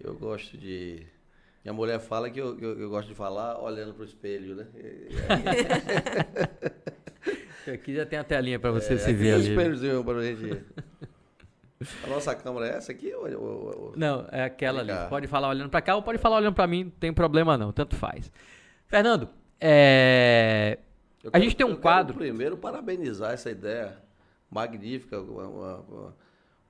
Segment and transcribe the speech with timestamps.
[0.00, 1.06] Eu gosto de.
[1.64, 4.66] Minha mulher fala que eu, eu, eu gosto de falar olhando para o espelho, né?
[7.72, 9.48] Aqui já tem a telinha para você é, se ver ali.
[9.50, 10.62] espelhozinho para a gente.
[12.02, 13.12] A nossa câmera é essa aqui?
[13.14, 13.92] Ou, ou, ou...
[13.96, 14.92] Não, é aquela ali.
[15.08, 17.72] Pode falar olhando para cá ou pode falar olhando para mim, não tem problema não,
[17.72, 18.30] tanto faz.
[18.86, 19.28] Fernando,
[19.60, 20.78] é...
[21.32, 22.14] a gente tem um quadro.
[22.14, 23.96] primeiro, parabenizar essa ideia
[24.50, 26.14] magnífica, uma, uma,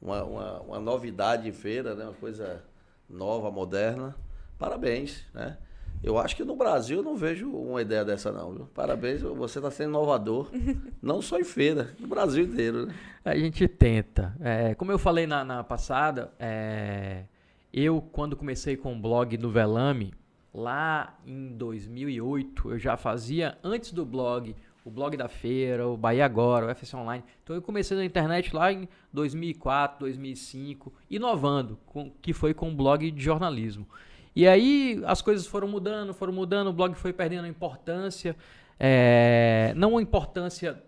[0.01, 2.05] uma, uma, novidade em feira, né?
[2.05, 2.65] uma coisa
[3.09, 4.15] nova, moderna.
[4.59, 5.59] Parabéns, né?
[6.03, 8.67] Eu acho que no Brasil eu não vejo uma ideia dessa não, viu?
[8.75, 10.51] Parabéns, você está sendo inovador,
[11.01, 12.87] não só em feira, no Brasil inteiro.
[12.87, 12.95] Né?
[13.25, 14.37] A gente tenta.
[14.39, 17.25] É, como eu falei na, na passada, é,
[17.73, 20.13] eu quando comecei com o blog no Velame,
[20.53, 24.55] lá em 2008, eu já fazia antes do blog
[24.85, 27.25] o blog da feira, o Bahia Agora, o FS Online.
[27.43, 32.75] Então eu comecei na internet lá em 2004, 2005, inovando, com, que foi com o
[32.75, 33.89] blog de jornalismo.
[34.37, 38.37] E aí as coisas foram mudando, foram mudando, o blog foi perdendo importância,
[38.79, 40.83] é, não a importância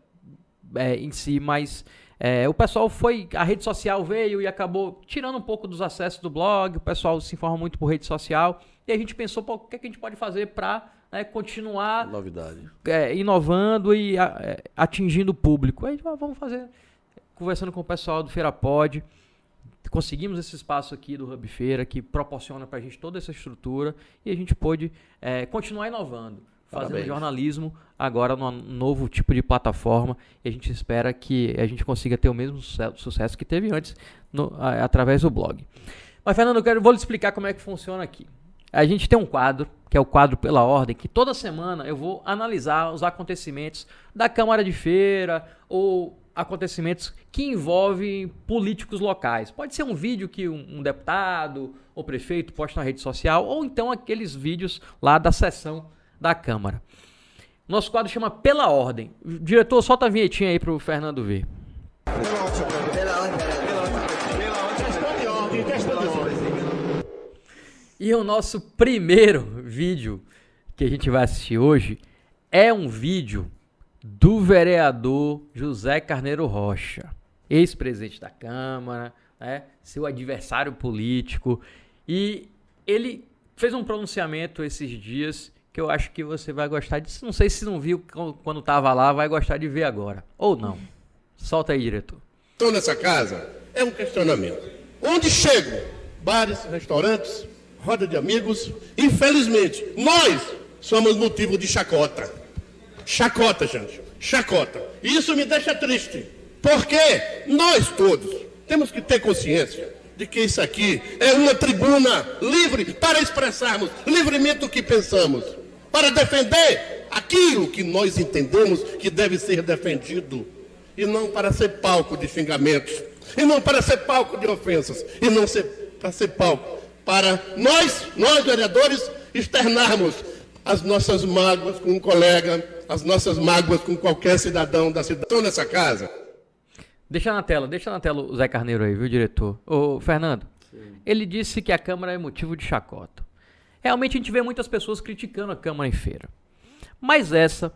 [0.74, 1.84] é, em si, mas
[2.18, 6.20] é, o pessoal foi, a rede social veio e acabou tirando um pouco dos acessos
[6.20, 9.54] do blog, o pessoal se informa muito por rede social, e a gente pensou, pô,
[9.54, 12.68] o que, é que a gente pode fazer para né, continuar Novidade.
[12.84, 15.86] É, inovando e a, é, atingindo o público.
[15.86, 16.68] Aí ah, vamos fazer,
[17.34, 19.02] conversando com o pessoal do Feira Pod,
[19.90, 23.94] conseguimos esse espaço aqui do Hub Feira que proporciona para a gente toda essa estrutura
[24.24, 27.06] e a gente pôde é, continuar inovando, fazendo Parabéns.
[27.06, 32.18] jornalismo agora num novo tipo de plataforma e a gente espera que a gente consiga
[32.18, 33.94] ter o mesmo sucesso que teve antes
[34.32, 35.64] no, através do blog.
[36.22, 38.26] Mas Fernando, eu quero, vou lhe explicar como é que funciona aqui.
[38.72, 41.96] A gente tem um quadro, que é o quadro pela ordem, que toda semana eu
[41.96, 49.50] vou analisar os acontecimentos da Câmara de Feira ou acontecimentos que envolvem políticos locais.
[49.50, 53.64] Pode ser um vídeo que um, um, deputado ou prefeito posta na rede social, ou
[53.64, 55.86] então aqueles vídeos lá da sessão
[56.20, 56.82] da Câmara.
[57.66, 59.10] Nosso quadro chama Pela Ordem.
[59.24, 61.46] Diretor, solta a vinhetinha aí para o Fernando ver.
[62.92, 63.55] Pela ordem.
[67.98, 70.22] E o nosso primeiro vídeo
[70.76, 71.98] que a gente vai assistir hoje
[72.52, 73.50] é um vídeo
[74.04, 77.10] do vereador José Carneiro Rocha,
[77.48, 81.60] ex-presidente da Câmara, né, seu adversário político.
[82.06, 82.48] E
[82.86, 83.26] ele
[83.56, 87.10] fez um pronunciamento esses dias que eu acho que você vai gostar de.
[87.24, 88.04] Não sei se não viu
[88.44, 90.22] quando estava lá, vai gostar de ver agora.
[90.36, 90.78] Ou não.
[91.36, 92.18] Solta aí, diretor.
[92.52, 94.70] Estou nessa casa é um questionamento.
[95.02, 95.70] Onde chego?
[96.22, 97.46] Bares, restaurantes,
[97.86, 98.72] roda de amigos.
[98.98, 100.42] Infelizmente, nós
[100.80, 102.28] somos motivo de chacota.
[103.06, 104.00] Chacota, gente.
[104.18, 104.82] Chacota.
[105.00, 106.26] Isso me deixa triste.
[106.60, 106.98] Porque
[107.46, 113.20] nós todos temos que ter consciência de que isso aqui é uma tribuna livre para
[113.20, 115.44] expressarmos livremente o que pensamos,
[115.92, 120.44] para defender aquilo que nós entendemos que deve ser defendido,
[120.96, 122.94] e não para ser palco de xingamentos,
[123.36, 125.64] e não para ser palco de ofensas, e não ser,
[126.00, 126.76] para ser palco
[127.06, 130.24] para nós, nós vereadores, externarmos
[130.64, 135.22] as nossas mágoas com um colega, as nossas mágoas com qualquer cidadão da cidade.
[135.22, 136.10] Estão nessa casa?
[137.08, 139.56] Deixa na tela, deixa na tela o Zé Carneiro aí, viu, diretor?
[139.64, 140.96] Ô, Fernando, Sim.
[141.06, 143.24] ele disse que a Câmara é motivo de chacota.
[143.80, 146.28] Realmente a gente vê muitas pessoas criticando a Câmara em feira.
[147.00, 147.72] Mas essa,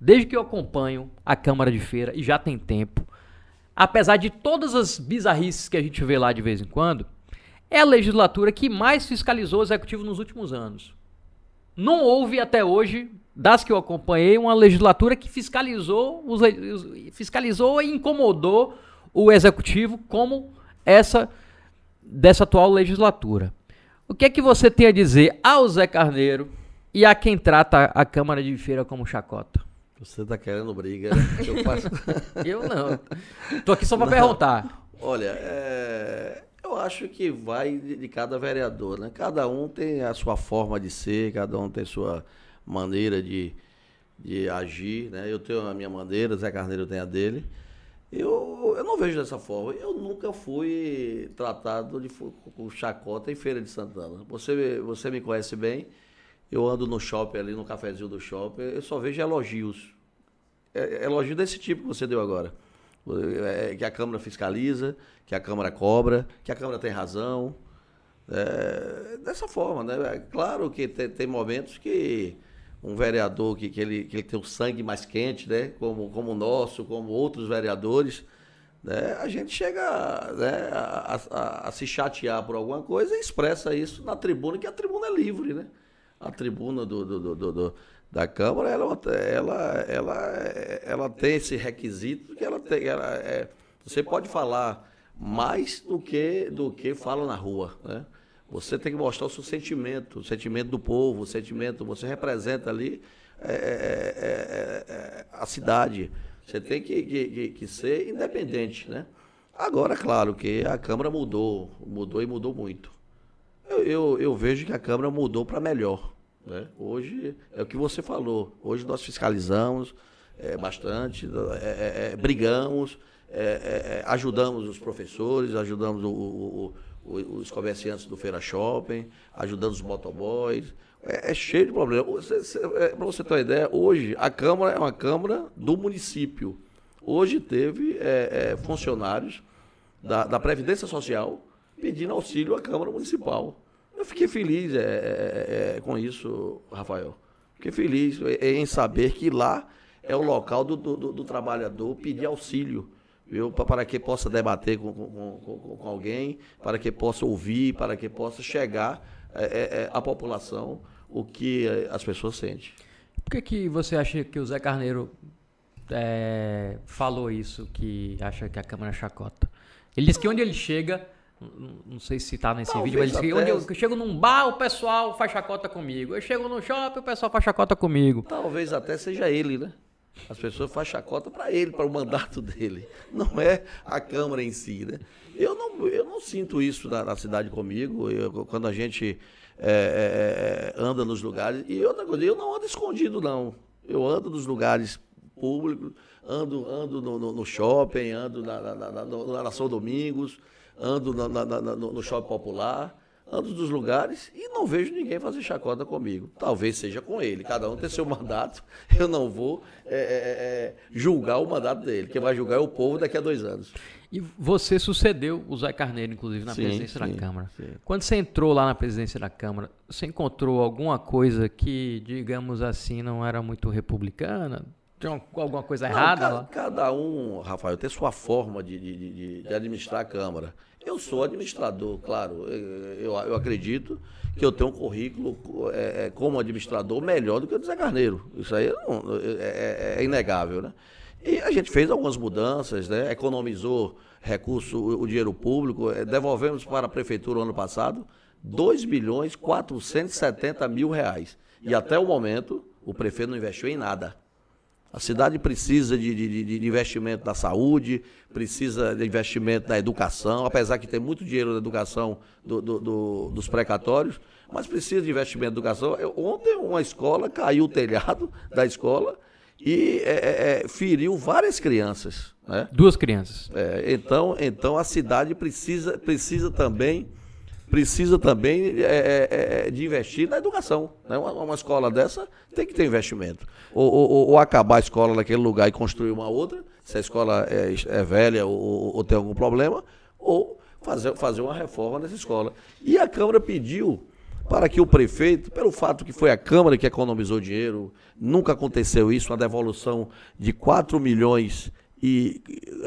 [0.00, 3.06] desde que eu acompanho a Câmara de Feira, e já tem tempo,
[3.76, 7.06] apesar de todas as bizarrices que a gente vê lá de vez em quando,
[7.74, 10.94] é a legislatura que mais fiscalizou o executivo nos últimos anos.
[11.76, 16.40] Não houve até hoje das que eu acompanhei, uma legislatura que fiscalizou, os,
[17.10, 18.78] fiscalizou e incomodou
[19.12, 20.52] o executivo como
[20.86, 21.28] essa
[22.00, 23.52] dessa atual legislatura.
[24.06, 26.48] O que é que você tem a dizer ao Zé Carneiro
[26.92, 29.60] e a quem trata a Câmara de Feira como chacota?
[29.98, 31.22] Você está querendo briga, né?
[31.44, 31.88] Eu, faço...
[32.46, 33.00] eu não.
[33.62, 34.86] Tô aqui só para perguntar.
[35.00, 36.44] Olha, é...
[36.64, 39.10] eu acho que vai de, cada vereador, né?
[39.12, 42.24] Cada um tem a sua forma de ser, cada um tem sua
[42.66, 43.54] maneira de,
[44.18, 45.30] de agir, né?
[45.30, 47.44] Eu tenho a minha maneira, Zé Carneiro tem a dele.
[48.10, 49.72] Eu, eu não vejo dessa forma.
[49.72, 54.24] Eu nunca fui tratado de, com chacota em Feira de Santana.
[54.28, 55.86] Você, você me conhece bem.
[56.50, 59.94] Eu ando no shopping ali, no cafezinho do shopping, eu só vejo elogios.
[60.72, 62.54] É, é elogio desse tipo que você deu agora.
[63.06, 64.96] É, que a Câmara fiscaliza,
[65.26, 67.54] que a Câmara cobra, que a Câmara tem razão.
[68.28, 70.14] É, dessa forma, né?
[70.14, 72.36] É claro que tem, tem momentos que
[72.82, 75.68] um vereador que, que, ele, que ele tem o sangue mais quente, né?
[75.78, 78.24] Como, como o nosso, como outros vereadores.
[78.82, 79.82] né, a gente chega
[80.34, 84.66] né, a, a, a, se chatear por alguma coisa e expressa isso na tribuna, que
[84.66, 85.66] a tribuna é livre, né?
[86.20, 87.74] A tribuna do, do, do, do
[88.14, 90.14] da Câmara, ela, ela, ela,
[90.84, 92.84] ela tem esse requisito que ela tem.
[92.84, 93.48] Ela é,
[93.84, 94.88] você pode falar
[95.18, 98.06] mais do que, do que fala na rua, né?
[98.48, 102.70] Você tem que mostrar o seu sentimento, o sentimento do povo, o sentimento, você representa
[102.70, 103.02] ali
[103.40, 106.12] é, é, é, a cidade.
[106.46, 109.06] Você tem que, que, que, ser independente, né?
[109.58, 112.92] Agora, claro que a Câmara mudou, mudou e mudou muito.
[113.68, 116.13] Eu, eu, eu vejo que a Câmara mudou para melhor.
[116.46, 116.68] Né?
[116.78, 119.94] Hoje, é o que você falou, hoje nós fiscalizamos
[120.38, 121.28] é, bastante,
[121.60, 122.98] é, é, brigamos,
[124.04, 126.74] ajudamos os professores, ajudamos o, o,
[127.04, 130.72] o, os comerciantes do Feira Shopping, ajudamos os motoboys,
[131.04, 132.30] é, é cheio de problemas.
[132.30, 136.58] É, Para você ter uma ideia, hoje a Câmara é uma Câmara do município.
[137.02, 139.42] Hoje teve é, é, funcionários
[140.02, 141.44] da, da, Previdência Social
[141.78, 143.60] pedindo auxílio à Câmara Municipal.
[143.96, 147.16] Eu fiquei feliz é, é, com isso, Rafael.
[147.54, 149.68] Fiquei feliz em saber que lá
[150.02, 152.90] é o local do, do, do trabalhador pedir auxílio.
[153.26, 153.50] Viu?
[153.50, 158.08] Para que possa debater com, com, com, com alguém, para que possa ouvir, para que
[158.08, 159.02] possa chegar
[159.90, 162.70] à população o que as pessoas sentem.
[163.24, 165.10] Por que, que você acha que o Zé Carneiro
[165.90, 169.50] é, falou isso, que acha que a Câmara chacota?
[169.96, 171.08] Ele disse que onde ele chega,
[171.40, 174.48] não sei se está nesse Talvez vídeo, mas que onde eu, eu, chego num bar,
[174.48, 176.14] o pessoal faz chacota comigo.
[176.14, 178.24] Eu chego no shopping, o pessoal faz chacota comigo.
[178.28, 179.72] Talvez até seja ele, né?
[180.28, 182.88] As pessoas fazem chacota para ele, para o mandato dele.
[183.12, 185.00] Não é a Câmara em si, né?
[185.34, 188.10] Eu não, eu não sinto isso na, na cidade comigo.
[188.10, 189.18] Eu, quando a gente
[189.58, 191.64] é, é, é, anda nos lugares.
[191.68, 193.54] E outra coisa, eu não ando escondido, não.
[193.86, 194.98] Eu ando nos lugares
[195.34, 195.92] públicos,
[196.26, 200.38] ando, ando no, no, no shopping, ando na, na, na, na, na São Domingos,
[200.78, 202.98] ando na, no, no shopping popular
[203.30, 206.30] ando dos lugares e não vejo ninguém fazer chacota comigo.
[206.38, 208.62] Talvez seja com ele, cada um tem seu mandato,
[208.98, 212.08] eu não vou é, é, é, julgar o mandato dele.
[212.08, 213.72] Quem vai julgar é o povo daqui a dois anos.
[214.12, 217.50] E você sucedeu o Zé Carneiro, inclusive, na sim, presidência sim, da Câmara.
[217.56, 217.70] Sim.
[217.84, 223.02] Quando você entrou lá na presidência da Câmara, você encontrou alguma coisa que, digamos assim,
[223.02, 224.64] não era muito republicana?
[225.04, 226.48] Tinha alguma coisa não, errada cada, lá?
[226.50, 230.54] Cada um, Rafael, tem sua forma de, de, de, de administrar a Câmara.
[230.82, 232.46] Eu sou administrador, claro.
[232.48, 234.00] Eu, eu acredito
[234.34, 235.36] que eu tenho um currículo
[235.72, 238.30] é, é, como administrador melhor do que o do Zé Carneiro.
[238.34, 240.72] Isso aí não, é, é, é inegável, né?
[241.22, 243.10] E a gente fez algumas mudanças, né?
[243.10, 248.06] economizou recurso, o dinheiro público, devolvemos para a prefeitura ano passado
[248.42, 251.38] 2 milhões 470 mil reais.
[251.62, 254.23] E até o momento, o prefeito não investiu em nada.
[254.94, 258.00] A cidade precisa de, de, de, investimento da saúde,
[258.32, 263.30] precisa de investimento da educação, apesar que tem muito dinheiro na educação do, do, do,
[263.34, 264.20] dos precatórios,
[264.52, 265.96] mas precisa de investimento da educação.
[265.96, 269.18] Eu, ontem uma escola caiu o telhado da escola
[269.58, 272.32] e é, é, é, feriu várias crianças.
[272.46, 272.68] Né?
[272.70, 273.50] Duas crianças.
[273.52, 277.08] É, então, então a cidade precisa, precisa também
[277.74, 280.92] precisa também é, é, de investir na educação.
[281.08, 281.18] Né?
[281.18, 283.44] Uma, uma, escola dessa tem que ter investimento.
[283.74, 287.44] Ou, ou, ou, acabar a escola naquele lugar e construir uma outra, se a escola
[287.50, 289.82] é, velha ou, ou, tem algum problema,
[290.16, 292.52] ou fazer, fazer uma reforma nessa escola.
[292.80, 294.06] E a Câmara pediu
[294.48, 299.10] para que o prefeito, pelo fato que foi a Câmara que economizou dinheiro, nunca aconteceu
[299.10, 302.40] isso, uma devolução de 4 milhões e,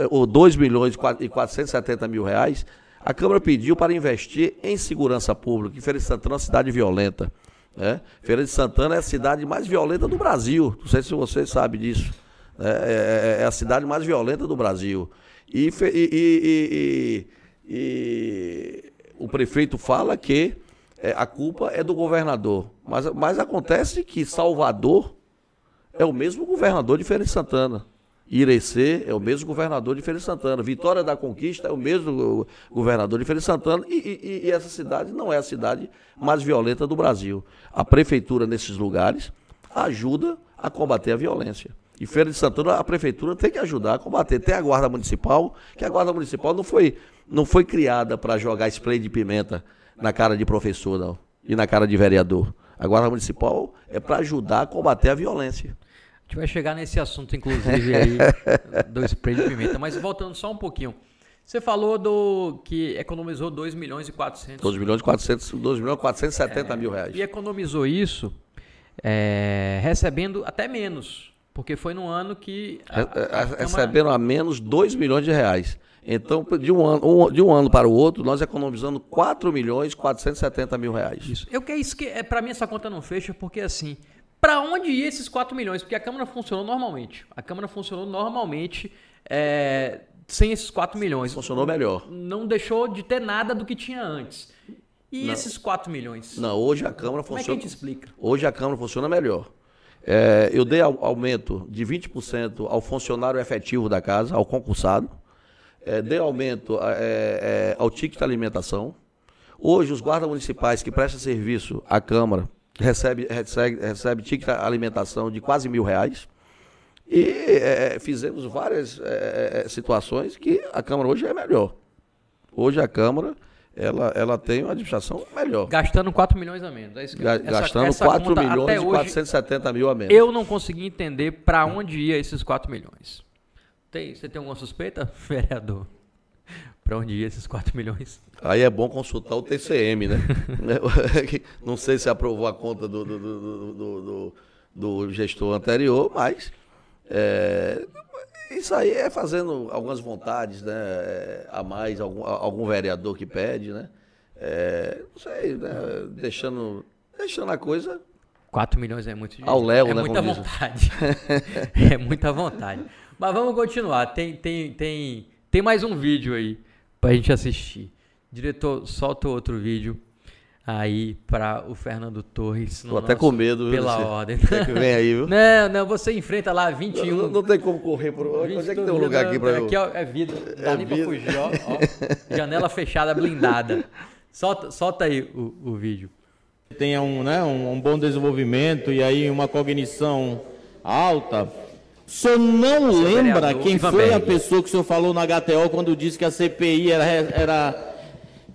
[0.09, 2.65] ou 2 milhões e 470 mil reais,
[3.07, 6.71] a Câmara pediu para investir em segurança pública, em Feira de Santana é uma cidade
[6.71, 7.31] violenta.
[7.73, 8.01] Né?
[8.21, 11.77] Feira de Santana é a cidade mais violenta do Brasil, não sei se você sabe
[11.77, 12.13] disso.
[12.57, 12.69] Né?
[12.69, 15.09] É, é, é a cidade mais violenta do Brasil.
[15.47, 17.27] E, e, e,
[17.65, 20.57] e o prefeito fala que
[20.97, 22.69] é, a culpa é do governador.
[22.85, 25.15] Mas, mas acontece que Salvador
[25.93, 27.85] é o mesmo governador de Feira de Santana.
[28.29, 30.61] Irecê é o mesmo governador de Feira de Santana.
[30.61, 33.85] Vitória da Conquista é o mesmo governador de Feira de Santana.
[33.87, 37.43] E, e, e, essa cidade não é a cidade mais violenta do Brasil.
[37.71, 39.31] A prefeitura, nesses lugares,
[39.73, 41.71] ajuda a combater a violência.
[41.99, 44.39] E Feira de Santana, a prefeitura tem que ajudar a combater.
[44.39, 46.97] Tem a Guarda Municipal, que a Guarda Municipal não foi,
[47.29, 49.63] não foi criada para jogar spray de pimenta
[49.95, 51.17] na cara de professor, não.
[51.47, 52.53] E na cara de vereador.
[52.77, 55.75] A Guarda Municipal é para ajudar a combater a violência.
[56.27, 58.17] A gente vai chegar nesse assunto, inclusive, aí,
[58.89, 59.79] do spray de pimenta.
[59.79, 60.93] Mas voltando só um pouquinho.
[61.45, 64.61] Você falou do que economizou 2 milhões e 400...
[64.61, 67.15] 2 milhões e 400, 2 milhões e 470 é, mil reais.
[67.15, 68.33] E economizou isso
[69.01, 72.81] é, recebendo até menos Porque foi no ano que.
[72.89, 75.77] a, a, a Recebendo a menos 2 milhões de reais.
[76.09, 80.77] Então, de um, ano, de um ano para o outro, nós economizando 4 milhões 470
[80.77, 81.25] mil reais.
[81.27, 81.47] Isso.
[81.51, 83.97] Eu que é isso que é, para mim essa conta não fecha, porque assim,
[84.39, 85.81] para onde ia esses 4 milhões?
[85.81, 87.25] Porque a Câmara funcionou normalmente.
[87.35, 88.91] A Câmara funcionou normalmente
[89.29, 91.33] é, sem esses 4 milhões.
[91.33, 92.09] Funcionou melhor.
[92.09, 94.51] Não deixou de ter nada do que tinha antes.
[95.11, 95.33] E não.
[95.33, 96.37] esses 4 milhões?
[96.37, 97.41] Não, hoje a Câmara Como funciona.
[97.41, 98.09] Como é que a gente explica?
[98.17, 99.49] Hoje a Câmara funciona melhor.
[100.03, 105.09] É, eu dei aumento de 20% ao funcionário efetivo da casa, ao concursado.
[105.81, 108.93] É, dei aumento é, é, ao ticket de alimentação.
[109.59, 112.47] Hoje, os guardas municipais que prestam serviço à Câmara
[112.79, 116.27] recebe, recebe, recebe ticket alimentação de quase mil reais.
[117.09, 121.73] E é, fizemos várias é, situações que a Câmara hoje é melhor.
[122.51, 123.35] Hoje a Câmara
[123.77, 125.67] ela, ela tem uma administração melhor.
[125.67, 126.97] Gastando 4 milhões a menos.
[126.97, 130.13] É isso que essa, Gastando essa 4 milhões e 470 mil a menos.
[130.13, 133.23] Eu não consegui entender para onde ia esses 4 milhões.
[133.91, 135.85] Tem, você tem alguma suspeita, vereador?
[136.83, 138.21] Para onde ia esses 4 milhões?
[138.41, 140.17] Aí é bom consultar o TCM, né?
[141.65, 144.33] não sei se aprovou a conta do, do, do, do,
[144.73, 146.51] do gestor anterior, mas
[147.09, 147.85] é,
[148.51, 150.73] isso aí é fazendo algumas vontades, né?
[150.73, 153.89] É, a mais, algum, algum vereador que pede, né?
[154.35, 155.73] É, não sei, né?
[156.11, 156.85] Deixando,
[157.17, 157.99] deixando a coisa.
[158.51, 160.01] 4 milhões é muito Ao Léo, é né?
[160.01, 160.91] Muita vontade.
[161.93, 162.85] é muita vontade.
[163.19, 164.05] Mas vamos continuar.
[164.07, 165.27] Tem, tem, tem,
[165.57, 166.55] tem mais um vídeo aí
[167.01, 167.91] pra gente assistir.
[168.31, 169.99] Diretor, solta outro vídeo
[170.63, 172.83] aí para o Fernando Torres.
[172.87, 174.03] Tô até com medo, Pela você.
[174.03, 174.37] ordem.
[174.51, 175.25] É que vem aí, viu?
[175.27, 177.05] Não, não, você enfrenta lá 21.
[177.07, 178.55] Não, não, não tem como correr por onde.
[178.55, 179.65] É que tem um lugar aqui para eu?
[179.65, 180.95] Aqui é vida, não dá é nem vida.
[180.95, 183.83] pra fugir, ó, ó, Janela fechada, blindada.
[184.31, 186.11] Solta, solta aí o, o vídeo.
[186.77, 190.39] Tenha um, né, um, um bom desenvolvimento e aí uma cognição
[190.83, 191.51] alta.
[192.07, 194.15] O senhor não Seu lembra quem Ivan foi Berg.
[194.15, 197.95] a pessoa que o senhor falou na HTO quando disse que a CPI era, era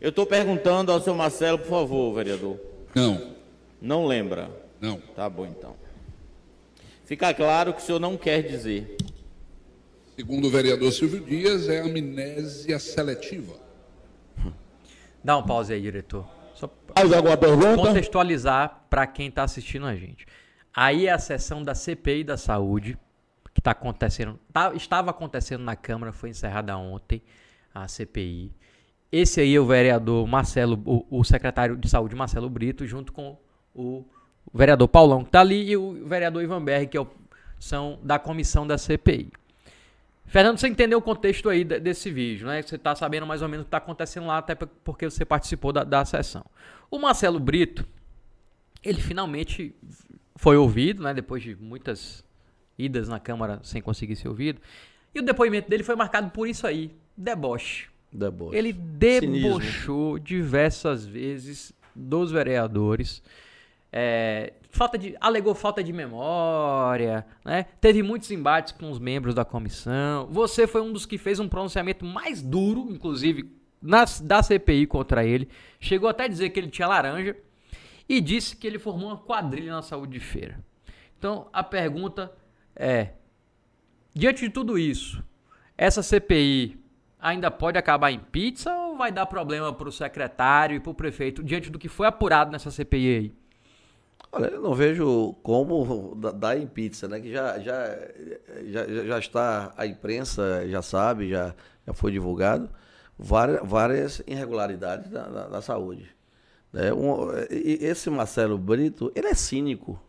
[0.01, 2.59] eu estou perguntando ao seu Marcelo, por favor, vereador.
[2.95, 3.35] Não.
[3.81, 4.51] Não lembra?
[4.81, 4.99] Não.
[5.15, 5.77] Tá bom, então.
[7.05, 8.97] Fica claro que o senhor não quer dizer.
[10.17, 13.55] Segundo o vereador Silvio Dias, é amnésia seletiva.
[15.23, 16.27] Dá um pause aí, diretor.
[16.55, 17.77] Só Mais alguma pergunta?
[17.77, 20.27] Contextualizar para quem está assistindo a gente.
[20.75, 22.99] Aí é a sessão da CPI da saúde,
[23.53, 27.23] que está acontecendo, tá, estava acontecendo na Câmara, foi encerrada ontem,
[27.75, 28.53] a CPI.
[29.11, 33.37] Esse aí é o vereador Marcelo, o, o secretário de saúde Marcelo Brito, junto com
[33.75, 34.05] o
[34.55, 37.07] vereador Paulão, que está ali, e o vereador Ivan Berg, que é o,
[37.59, 39.31] são da comissão da CPI.
[40.27, 42.63] Fernando, você entendeu o contexto aí desse vídeo, né?
[42.63, 45.75] Você está sabendo mais ou menos o que está acontecendo lá, até porque você participou
[45.75, 46.43] da, da sessão.
[46.91, 47.87] O Marcelo Brito,
[48.83, 49.75] ele finalmente
[50.37, 51.13] foi ouvido, né?
[51.13, 52.25] Depois de muitas
[52.85, 54.61] idas na Câmara sem conseguir ser ouvido.
[55.15, 57.89] E o depoimento dele foi marcado por isso aí, deboche.
[58.13, 58.57] Deboche.
[58.57, 60.21] Ele debochou Cinismo.
[60.21, 63.23] diversas vezes dos vereadores.
[63.93, 67.67] É, falta de, alegou falta de memória, né?
[67.79, 70.27] teve muitos embates com os membros da comissão.
[70.31, 75.25] Você foi um dos que fez um pronunciamento mais duro, inclusive, na, da CPI contra
[75.25, 75.49] ele.
[75.79, 77.37] Chegou até a dizer que ele tinha laranja
[78.09, 80.59] e disse que ele formou uma quadrilha na saúde de feira.
[81.19, 82.33] Então a pergunta
[82.75, 83.11] é:
[84.15, 85.23] diante de tudo isso,
[85.77, 86.79] essa CPI
[87.19, 90.95] ainda pode acabar em pizza ou vai dar problema para o secretário e para o
[90.95, 93.43] prefeito diante do que foi apurado nessa CPI aí?
[94.35, 97.21] Olha, eu não vejo como dar em pizza, né?
[97.21, 97.99] Que já, já,
[98.65, 101.55] já, já está, a imprensa já sabe, já,
[101.87, 102.71] já foi divulgado,
[103.19, 106.09] várias, várias irregularidades da, da, saúde.
[106.73, 106.93] Né?
[106.95, 110.01] Um, esse Marcelo Brito, ele é cínico.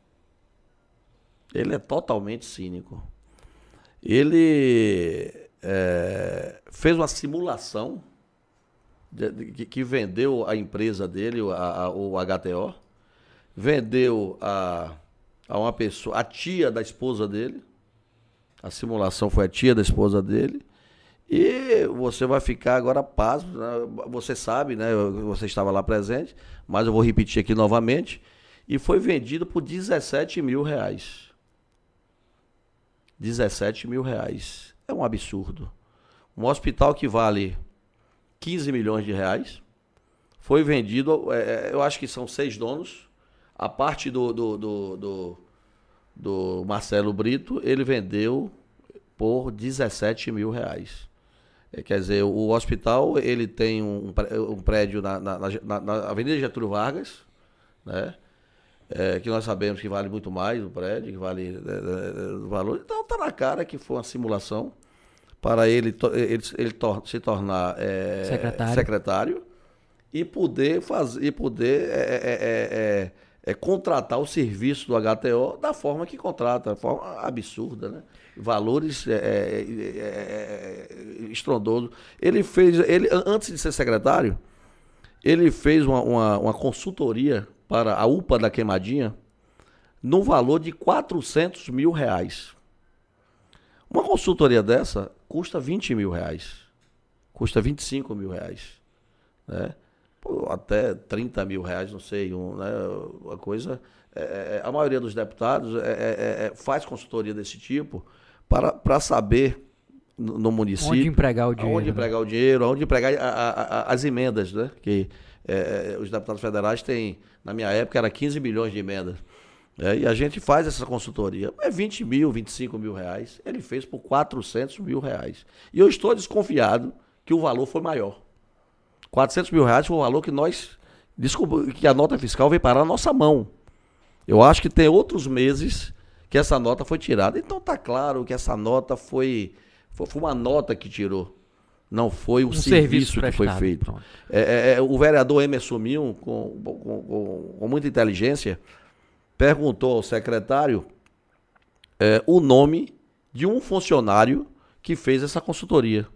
[1.53, 3.01] Ele é totalmente cínico.
[4.01, 5.31] Ele
[5.62, 8.03] é, fez uma simulação
[9.12, 12.74] de, de, que vendeu a empresa dele, a, a, o HTO,
[13.55, 14.91] vendeu a,
[15.48, 17.63] a uma pessoa, a tia da esposa dele.
[18.62, 20.65] A simulação foi a tia da esposa dele.
[21.29, 23.57] E você vai ficar agora pasmo.
[23.57, 23.67] Né?
[24.07, 24.93] Você sabe, né?
[25.25, 26.36] Você estava lá presente,
[26.67, 28.22] mas eu vou repetir aqui novamente.
[28.67, 31.32] E foi vendido por 17 mil reais.
[33.20, 34.74] 17 mil reais.
[34.88, 35.72] É um absurdo.
[36.36, 37.58] Um hospital que vale
[38.39, 39.62] 15 milhões de reais
[40.39, 43.08] foi vendido, é, é, eu acho que são seis donos.
[43.55, 45.38] A parte do, do, do, do,
[46.15, 48.51] do Marcelo Brito, ele vendeu
[49.15, 51.08] por 17 mil reais.
[51.72, 54.13] É, quer dizer, o hospital ele tem um,
[54.63, 57.20] prédio na, na, na, na, Avenida Getúlio Vargas,
[57.86, 58.13] né?
[58.89, 62.47] É, que nós sabemos que vale muito mais o prédio, que vale é, é, o
[62.47, 62.81] valor.
[62.83, 64.71] Então está na cara que foi uma simulação
[65.41, 68.73] para ele, ele, ele tor se tornar é, secretário.
[68.73, 69.43] secretário.
[70.13, 73.11] e poder fazer e poder é,
[73.45, 78.03] é, contratar o serviço do HTO da forma que contrata, forma absurda, né?
[78.35, 79.05] Valores
[81.29, 81.91] estrondosos.
[82.19, 84.39] Ele fez, ele, antes de ser secretário,
[85.23, 89.15] ele fez uma, uma, uma consultoria para a UPA da Queimadinha
[90.01, 92.53] no valor de 400 mil reais.
[93.89, 96.55] Uma consultoria dessa custa 20 mil reais,
[97.32, 98.82] custa 25 mil reais,
[99.48, 99.75] né?
[100.20, 102.72] Pô, até 30 mil reais, não sei, um, né?
[103.22, 103.82] uma coisa.
[104.15, 108.05] É, é, é a maioria dos deputados é, é, é, faz consultoria desse tipo
[108.48, 109.62] para, para saber
[110.17, 110.93] no, no município.
[110.93, 111.77] Onde empregar o dinheiro.
[111.77, 112.25] Onde empregar né?
[112.25, 114.72] o dinheiro, onde empregar a, a, a, as emendas, né?
[114.82, 115.10] Que
[116.00, 119.17] os deputados federais têm, na minha época, era 15 milhões de emendas.
[119.77, 121.51] É, e a gente faz essa consultoria.
[121.62, 123.41] É 20 mil, 25 mil reais.
[123.43, 125.45] Ele fez por 400 mil reais.
[125.73, 126.93] E eu estou desconfiado
[127.25, 128.21] que o valor foi maior.
[129.09, 130.77] 400 mil reais foi o valor que nós.
[131.17, 133.47] Desculpa, que a nota fiscal veio parar na nossa mão.
[134.27, 135.93] Eu acho que tem outros meses
[136.29, 137.38] que essa nota foi tirada.
[137.38, 139.55] Então tá claro que essa nota foi,
[139.91, 141.38] foi, foi uma nota que tirou.
[141.93, 143.93] Não foi o um serviço, serviço que foi feito.
[144.27, 148.59] É, é, é, o vereador Emerson com, com, com, com, muita inteligência,
[149.38, 150.88] perguntou ao secretário
[152.00, 152.95] é, o nome
[153.31, 154.47] de um funcionário
[154.81, 156.07] que fez essa consultoria.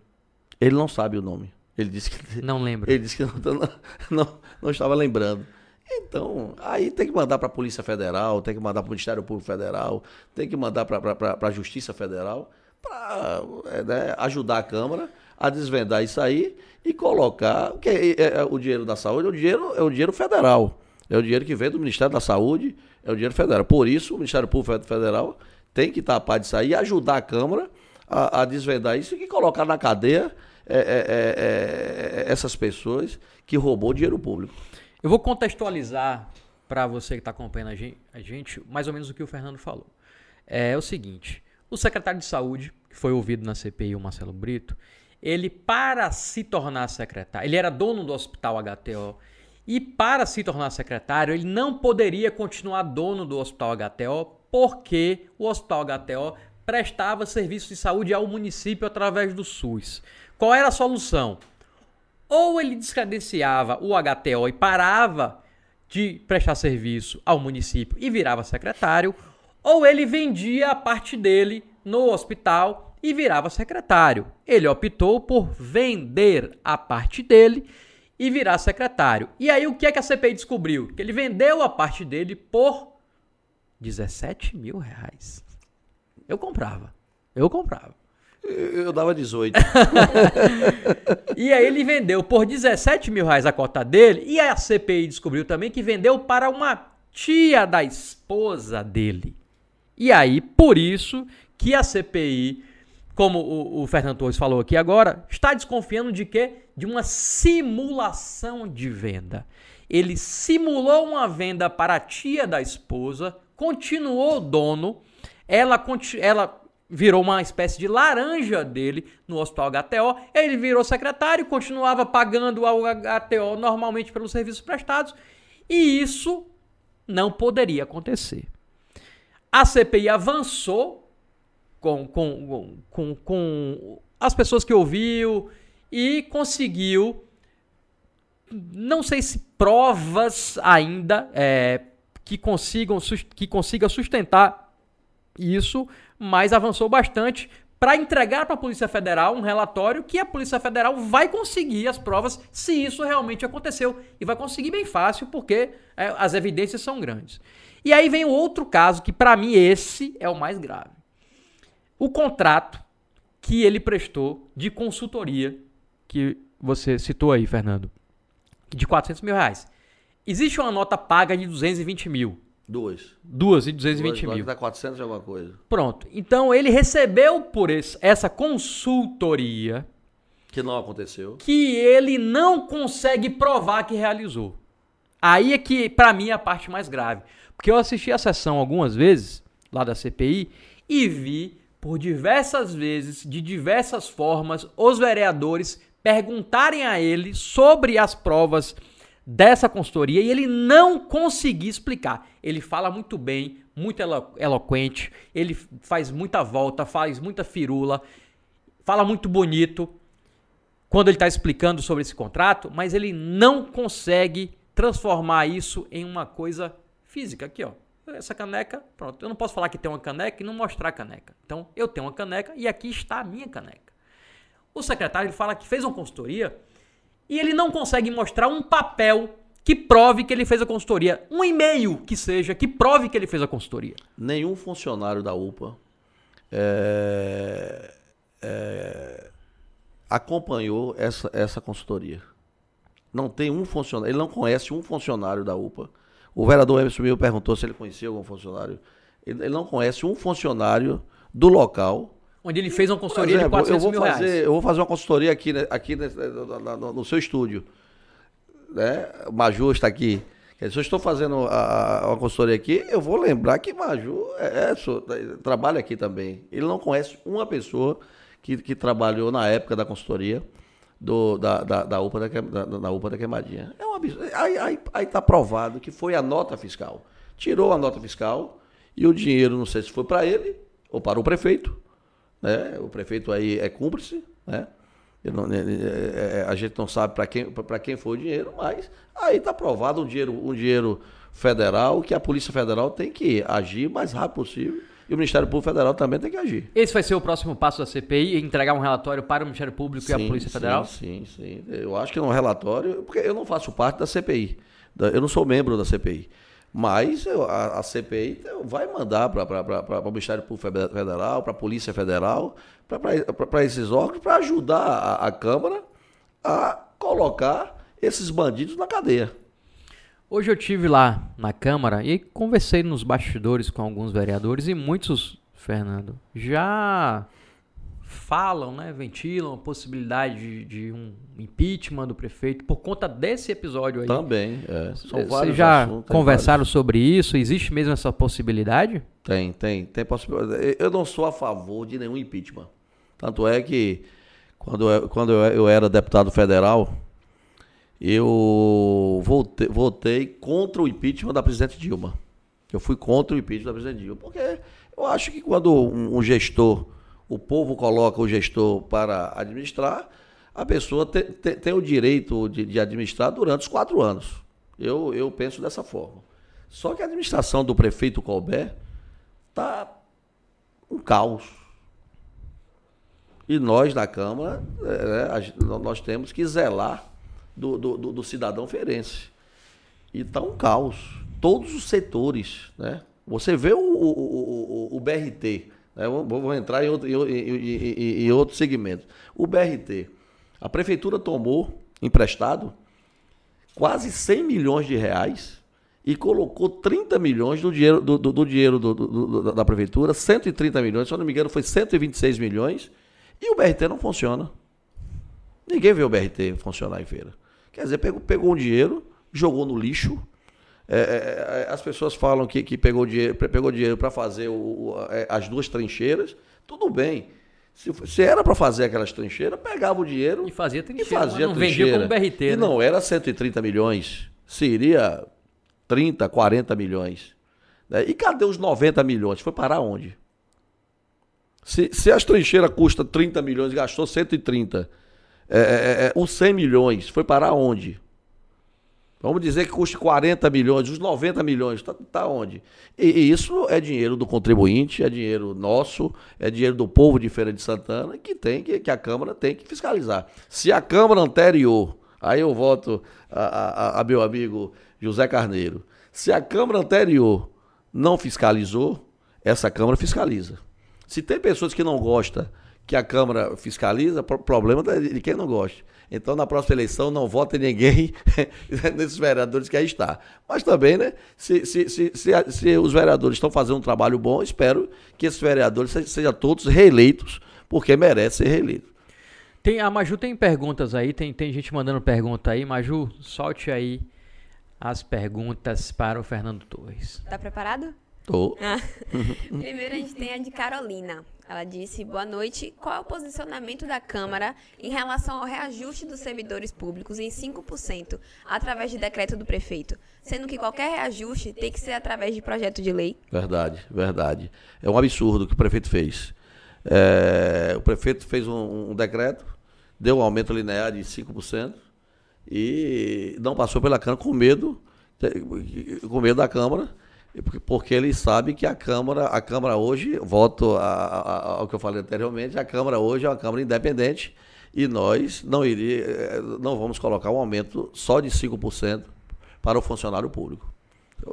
[0.60, 1.54] Ele não sabe o nome.
[1.78, 2.92] Ele disse que não lembra.
[2.92, 3.60] Ele disse que não,
[4.10, 5.46] não, não estava lembrando.
[5.92, 9.22] Então, aí tem que mandar para a Polícia Federal, tem que mandar para o Ministério
[9.22, 10.02] Público Federal,
[10.34, 12.50] tem que mandar para a Justiça Federal
[12.82, 15.08] para é, né, ajudar a Câmara
[15.38, 17.74] a desvendar isso aí e colocar.
[17.80, 20.80] que é, é, é, o dinheiro da saúde é o dinheiro, é o dinheiro federal.
[21.10, 23.64] É o dinheiro que vem do Ministério da Saúde, é o dinheiro federal.
[23.64, 25.38] Por isso, o Ministério Público Federal
[25.74, 27.70] tem que tapar disso aí e ajudar a Câmara
[28.08, 33.94] a, a desvendar isso e colocar na cadeia é, é, é, essas pessoas que roubou
[33.94, 34.54] dinheiro público.
[35.02, 36.30] Eu vou contextualizar
[36.68, 39.28] para você que está acompanhando a gente, a gente, mais ou menos o que o
[39.28, 39.88] Fernando falou.
[40.46, 44.76] É, o seguinte: o secretário de saúde, que foi ouvido na CPI, o Marcelo Brito,
[45.22, 49.18] ele para se tornar secretário, ele era dono do Hospital HTO,
[49.68, 55.46] e para se tornar secretário, ele não poderia continuar dono do Hospital HTO, porque o
[55.46, 60.02] Hospital HTO prestava serviços de saúde ao município através do SUS.
[60.38, 61.38] Qual era a solução?
[62.30, 65.44] Ou ele descredenciava o HTO e parava
[65.90, 69.14] de prestar serviço ao município e virava secretário,
[69.62, 74.28] ou ele vendia a parte dele no hospital e virava secretário.
[74.46, 77.70] Ele optou por vender a parte dele
[78.20, 79.30] e virar secretário.
[79.40, 80.88] E aí o que é que a CPI descobriu?
[80.88, 82.94] Que ele vendeu a parte dele por
[83.80, 85.44] 17 mil reais.
[86.28, 86.94] Eu comprava.
[87.36, 87.94] Eu comprava.
[88.44, 89.60] Eu dava 18.
[91.36, 94.24] e aí ele vendeu por 17 mil reais a cota dele.
[94.26, 99.36] E a CPI descobriu também que vendeu para uma tia da esposa dele.
[99.98, 101.26] E aí, por isso
[101.58, 102.64] que a CPI
[103.18, 106.58] como o, o Fernando Torres falou aqui agora, está desconfiando de quê?
[106.78, 109.44] De uma simulação de venda.
[109.90, 115.02] Ele simulou uma venda para a tia da esposa, continuou dono,
[115.48, 115.84] ela,
[116.20, 122.68] ela virou uma espécie de laranja dele no Hospital HTO, ele virou secretário, continuava pagando
[122.68, 125.16] ao HTO normalmente pelos serviços prestados,
[125.68, 126.46] e isso
[127.08, 128.46] não poderia acontecer.
[129.52, 131.07] A CPI avançou
[131.80, 135.50] com, com, com, com as pessoas que ouviu
[135.92, 137.24] e conseguiu,
[138.52, 141.82] não sei se provas ainda é,
[142.24, 142.98] que, consigam,
[143.36, 144.74] que consiga sustentar
[145.38, 145.88] isso,
[146.18, 150.98] mas avançou bastante para entregar para a Polícia Federal um relatório que a Polícia Federal
[150.98, 154.02] vai conseguir as provas se isso realmente aconteceu.
[154.20, 157.40] E vai conseguir bem fácil, porque é, as evidências são grandes.
[157.86, 160.97] E aí vem o outro caso, que para mim esse é o mais grave
[162.00, 162.84] o contrato
[163.42, 165.58] que ele prestou de consultoria,
[166.08, 167.90] que você citou aí, Fernando,
[168.70, 169.68] de 400 mil reais.
[170.26, 172.40] Existe uma nota paga de 220 mil.
[172.68, 173.16] Duas.
[173.24, 174.46] Duas de 220 Duas, mil.
[174.46, 175.54] Dá 400 de alguma coisa.
[175.70, 176.06] Pronto.
[176.12, 179.88] Então ele recebeu por esse, essa consultoria.
[180.52, 181.38] Que não aconteceu.
[181.38, 184.58] Que ele não consegue provar que realizou.
[185.22, 187.22] Aí é que, para mim, é a parte mais grave.
[187.56, 190.50] Porque eu assisti a sessão algumas vezes, lá da CPI,
[190.90, 198.14] e vi por diversas vezes, de diversas formas, os vereadores perguntarem a ele sobre as
[198.14, 198.76] provas
[199.26, 202.28] dessa consultoria e ele não conseguir explicar.
[202.44, 208.02] Ele fala muito bem, muito elo eloquente, ele faz muita volta, faz muita firula,
[208.84, 209.90] fala muito bonito
[210.90, 216.26] quando ele está explicando sobre esse contrato, mas ele não consegue transformar isso em uma
[216.26, 217.46] coisa física.
[217.46, 217.72] Aqui, ó.
[218.14, 219.24] Essa caneca, pronto.
[219.24, 221.36] Eu não posso falar que tem uma caneca e não mostrar a caneca.
[221.46, 223.94] Então, eu tenho uma caneca e aqui está a minha caneca.
[224.74, 226.58] O secretário fala que fez uma consultoria
[227.28, 231.26] e ele não consegue mostrar um papel que prove que ele fez a consultoria.
[231.30, 233.96] Um e-mail que seja, que prove que ele fez a consultoria.
[234.18, 235.76] Nenhum funcionário da UPA
[236.50, 237.94] é,
[238.42, 239.30] é,
[240.10, 242.22] acompanhou essa, essa consultoria.
[243.12, 245.90] Não tem um funcionário, ele não conhece um funcionário da UPA.
[246.38, 248.80] O vereador Emerson Mil perguntou se ele conhecia algum funcionário.
[249.26, 251.02] Ele, ele, não conhece um funcionário
[251.34, 252.16] do local.
[252.44, 254.46] Onde ele fez uma consultoria exemplo, de 400 eu vou mil fazer, reais.
[254.46, 257.64] Eu vou fazer uma consultoria aqui, né, aqui no, no seu estúdio.
[258.70, 259.10] Né?
[259.26, 260.22] O Maju está aqui.
[260.60, 264.74] Se eu estou fazendo a, a, uma consultoria aqui, eu vou lembrar que Maju é,
[264.74, 266.44] é, trabalha aqui também.
[266.52, 268.00] Ele não conhece uma pessoa
[268.44, 270.44] que, que trabalhou na época da consultoria
[271.00, 273.74] do, da, da, da, UPA da, da, da UPA da Queimadinha.
[273.78, 274.30] É um absurdo.
[274.34, 277.06] Aí está provado que foi a nota fiscal.
[277.38, 278.60] Tirou a nota fiscal
[278.96, 280.56] e o dinheiro, não sei se foi para ele
[280.90, 281.78] ou para o prefeito.
[282.42, 282.78] Né?
[282.80, 284.68] O prefeito aí é cúmplice, né?
[285.24, 289.38] Não, é, é, a gente não sabe para quem, quem foi o dinheiro, mas aí
[289.38, 291.02] está provado um dinheiro, um dinheiro
[291.34, 295.48] federal que a Polícia Federal tem que agir o mais rápido possível e o Ministério
[295.48, 296.70] Público Federal também tem que agir.
[296.76, 300.06] Esse vai ser o próximo passo da CPI, entregar um relatório para o Ministério Público
[300.06, 300.86] sim, e a Polícia Federal?
[300.86, 301.64] Sim, sim.
[301.68, 304.58] Eu acho que no relatório, porque eu não faço parte da CPI.
[305.14, 306.30] Eu não sou membro da CPI.
[306.74, 312.56] Mas a, a, CPI vai mandar para o Ministério Público Federal, para a Polícia Federal,
[312.88, 315.82] para esses órgãos, para ajudar a, a Câmara
[316.44, 319.32] a colocar esses bandidos na cadeia.
[320.30, 325.38] Hoje eu tive lá na Câmara e conversei nos bastidores com alguns vereadores e muitos,
[325.54, 327.26] Fernando, já
[328.02, 334.02] falam, né, ventilam a possibilidade de, de, um impeachment do prefeito por conta desse episódio
[334.02, 334.08] aí.
[334.08, 334.96] Também, é.
[334.96, 336.70] São Vocês já assuntos, conversaram vários.
[336.70, 337.38] sobre isso?
[337.38, 339.02] Existe mesmo essa possibilidade?
[339.24, 340.76] Tem, tem, tem possibilidade.
[340.78, 342.68] Eu não sou a favor de nenhum impeachment.
[343.18, 344.04] Tanto é que
[344.60, 346.94] quando eu, quando eu era deputado federal,
[348.00, 352.14] eu votei, contra o impeachment da presidente Dilma.
[352.72, 354.60] Eu fui contra o impeachment da presidente Dilma, porque
[354.96, 356.86] eu acho que quando um, um gestor,
[357.28, 360.10] o povo coloca o gestor para administrar,
[360.54, 364.42] a pessoa te, te, tem o direito de, de, administrar durante os quatro anos.
[364.78, 366.24] Eu, eu penso dessa forma.
[366.70, 368.74] Só que a administração do prefeito Colbert
[369.50, 369.92] está
[370.90, 371.44] um caos.
[373.48, 377.08] E nós, da Câmara, é, nós temos que zelar
[377.58, 379.30] do, do, do, do cidadão ferense.
[380.14, 380.96] E está um caos.
[381.42, 382.72] Todos os setores.
[382.78, 383.02] Né?
[383.26, 385.72] Você vê o, o, o, o BRT.
[385.96, 386.08] Né?
[386.08, 389.08] Vou, vou, entrar em outro, em, em, em outro segmento.
[389.36, 390.08] O BRT.
[390.62, 392.74] A prefeitura tomou emprestado
[393.76, 395.62] quase 100 milhões de reais
[396.06, 401.08] e colocou 30 milhões do dinheiro, do, do, do dinheiro do, da prefeitura, 130 milhões,
[401.08, 402.90] se eu não me engano, foi 126 milhões,
[403.42, 404.50] e o BRT não funciona.
[405.70, 407.34] Ninguém vê o BRT funcionar em feira.
[407.78, 410.20] Quer dizer, pegou, pegou um dinheiro, jogou no lixo.
[410.88, 414.96] É, é, é as pessoas falam que, que pegou dinheiro, pegou dinheiro para fazer o,
[415.12, 416.36] é, as duas trincheiras.
[416.66, 417.30] Tudo bem.
[417.76, 421.08] Se, se era para fazer aquelas trincheiras, pegava o dinheiro e fazia trincheira.
[421.08, 422.00] E fazia não trincheira.
[422.00, 422.46] vendia como BRT.
[422.46, 422.56] E né?
[422.56, 424.28] não era 130 milhões.
[424.48, 425.24] Seria
[425.88, 427.36] 30, 40 milhões.
[427.88, 428.06] Né?
[428.08, 429.40] E cadê os 90 milhões?
[429.40, 430.18] Foi parar onde?
[431.64, 435.07] Se, se as trincheiras custam 30 milhões, gastou 130 é,
[435.50, 438.00] é, é, os 100 milhões, foi parar onde?
[439.20, 442.62] Vamos dizer que custe 40 milhões, os 90 milhões, está tá onde?
[442.98, 447.28] E, e, isso é dinheiro do contribuinte, é dinheiro nosso, é dinheiro do povo de
[447.28, 450.28] Feira de Santana, que tem que, que a Câmara tem que fiscalizar.
[450.48, 456.32] Se a Câmara anterior, aí eu volto a, a, a meu amigo José Carneiro, se
[456.32, 457.50] a Câmara anterior
[457.92, 459.04] não fiscalizou,
[459.44, 460.60] essa Câmara fiscaliza.
[461.08, 462.48] Se tem pessoas que não gostam
[462.88, 465.84] que a Câmara fiscaliza, problema de quem não gosta.
[466.10, 468.14] Então, na próxima eleição, não vote ninguém
[468.96, 470.18] nesses vereadores que aí está.
[470.48, 474.90] Mas também, né, se, se, se, se, os vereadores estão fazendo um trabalho bom, espero
[475.18, 478.90] que esses vereadores sejam, sejam todos reeleitos, porque merecem ser reeleitos.
[479.62, 482.64] Tem, a Maju tem perguntas aí, tem, tem gente mandando pergunta aí.
[482.64, 484.00] Maju, solte aí
[484.80, 487.22] as perguntas para o Fernando Torres.
[487.30, 487.94] Tá preparado?
[488.26, 488.58] Tô.
[489.50, 491.26] Primeiro a gente tem a de Carolina.
[491.50, 492.74] Ela disse: Boa noite.
[492.78, 498.20] Qual é o posicionamento da Câmara em relação ao reajuste dos servidores públicos em 5%,
[498.46, 499.98] através de decreto do prefeito?
[500.22, 503.18] Sendo que qualquer reajuste tem que ser através de projeto de lei?
[503.32, 504.52] Verdade, verdade.
[504.84, 506.34] É um absurdo o que o prefeito fez.
[506.84, 509.46] É, o prefeito fez um, um decreto,
[509.98, 511.74] deu um aumento linear de 5%
[512.50, 514.82] e não passou pela Câmara com medo,
[516.08, 516.90] com medo da Câmara
[517.66, 522.58] porque ele sabe que a Câmara, a Câmara hoje, volto ao que eu falei anteriormente,
[522.58, 524.36] a Câmara hoje é uma Câmara independente
[524.74, 529.04] e nós não, iria, eh, não vamos colocar um aumento só de 5%
[529.62, 530.72] para o funcionário público.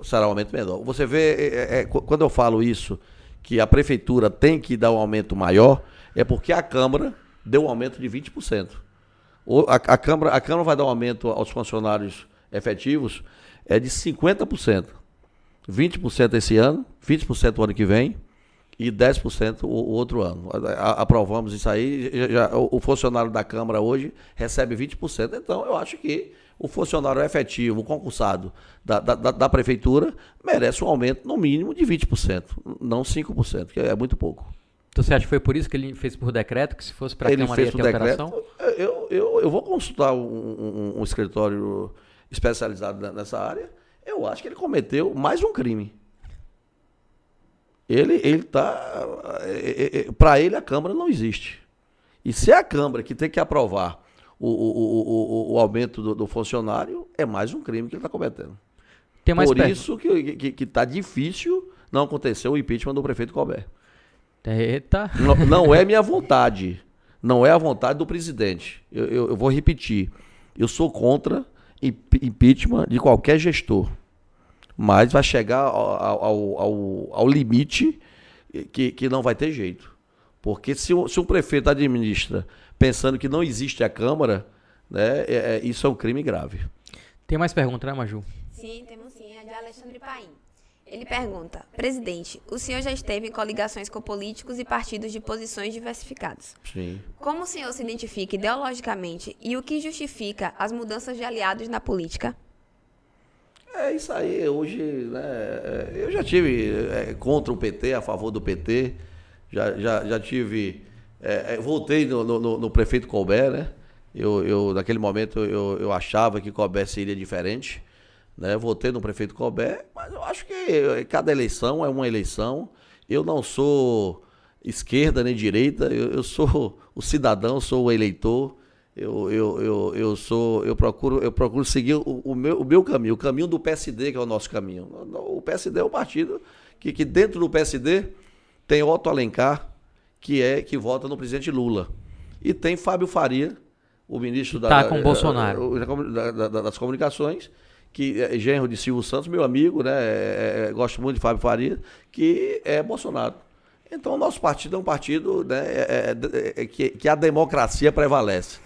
[0.03, 0.83] Será um aumento menor.
[0.83, 2.99] Você vê, é, é, quando eu falo isso,
[3.43, 5.83] que a Prefeitura tem que dar um aumento maior,
[6.17, 7.15] é porque a Câmara
[7.45, 8.71] deu um aumento de 20%.
[9.69, 13.23] A, a, Câmara, a Câmara vai dar um aumento aos funcionários efetivos
[13.67, 14.87] é de 50%.
[15.69, 18.17] 20% esse ano, 20% o ano que vem
[18.79, 20.51] e 10% o, o outro ano.
[20.77, 22.11] A, aprovamos isso aí.
[22.13, 25.35] Já, já, o, o funcionário da Câmara hoje recebe 20%.
[25.35, 28.53] Então, eu acho que o funcionário efetivo, o concursado
[28.85, 32.45] da, da, da, Prefeitura, merece um aumento no mínimo de 20%,
[32.81, 34.53] não 5%, que é muito pouco.
[34.91, 37.17] Então você acha que foi por isso que ele fez por decreto, que se fosse
[37.17, 38.45] para a Câmara ia ter decreto, alteração?
[38.79, 41.93] Eu, eu, eu vou consultar um, um, um escritório
[42.31, 43.69] especializado nessa área
[44.07, 45.95] eu acho que ele cometeu mais um crime.
[47.89, 49.07] Ele ele tá
[49.43, 51.61] é, é, é para ele a Câmara não existe.
[52.25, 54.03] E se é a Câmara que tem que aprovar
[54.39, 58.09] o, o, o, o aumento do, do, funcionário, é mais um crime que ele está
[58.09, 58.59] cometendo.
[59.25, 59.71] Tem mais Por perto.
[59.71, 63.67] isso que está que, que tá difícil não acontecer o impeachment do prefeito Colbert.
[64.45, 65.11] Eita.
[65.19, 66.83] Não, não é minha vontade.
[67.23, 68.85] Não é a vontade do presidente.
[68.93, 70.11] Eu, eu, eu vou repetir.
[70.57, 71.47] Eu sou contra
[72.23, 73.91] impeachment de qualquer gestor.
[74.77, 78.01] Mas vai chegar ao, ao, ao, ao limite
[78.73, 79.95] que, que não vai ter jeito.
[80.43, 82.47] Porque se, se um prefeito administra
[82.79, 84.47] pensando que não existe a Câmara,
[84.91, 86.61] né, é, é, isso é um crime grave.
[87.27, 88.23] Tem mais perguntas, né, Maju?
[88.51, 89.35] Sim, temos sim.
[89.37, 90.29] É de Alexandre Paim.
[90.95, 95.75] Ele pergunta: Presidente, o senhor já esteve em coligações com políticos e partidos de posições
[95.75, 96.55] diversificadas.
[96.73, 97.01] Sim.
[97.17, 101.81] Como o senhor se identifica ideologicamente e o que justifica as mudanças de aliados na
[101.81, 102.37] política?
[103.75, 108.31] É isso aí, hoje, né, é, eu já tive é, contra o PT, a favor
[108.31, 108.95] do PT,
[109.51, 110.85] já, já, já tive,
[111.21, 113.73] é, é, voltei no, no, no, prefeito Colbert, né,
[114.15, 117.83] eu, eu naquele momento eu, eu achava que Colbert seria diferente,
[118.37, 122.69] né, votei no prefeito Colbert, mas eu acho que cada eleição é uma eleição,
[123.09, 124.25] eu não sou
[124.65, 128.57] esquerda nem direita, eu, eu sou o cidadão, sou o eleitor,
[128.97, 132.83] eu, eu, eu, eu sou, eu procuro, eu procuro seguir o, o, meu, o meu
[132.83, 134.89] caminho, o caminho do PSD, que é o nosso caminho.
[135.13, 136.41] O PSD é um partido
[136.79, 138.05] que, que dentro do PSD
[138.69, 139.69] tem Otto Alencar,
[140.21, 141.89] que é que vota no presidente Lula.
[142.41, 143.57] E tem Fábio Faria,
[144.09, 145.81] o ministro da, tá com Bolsonaro.
[146.13, 147.51] Da, da, das comunicações,
[147.95, 149.93] que é genro de Silvio Santos, meu amigo, né?
[149.95, 151.79] É, gosto muito de Fábio Faria,
[152.11, 153.37] que é Bolsonaro.
[153.91, 158.59] Então, o nosso partido é um partido né, é, que, que a democracia prevalece.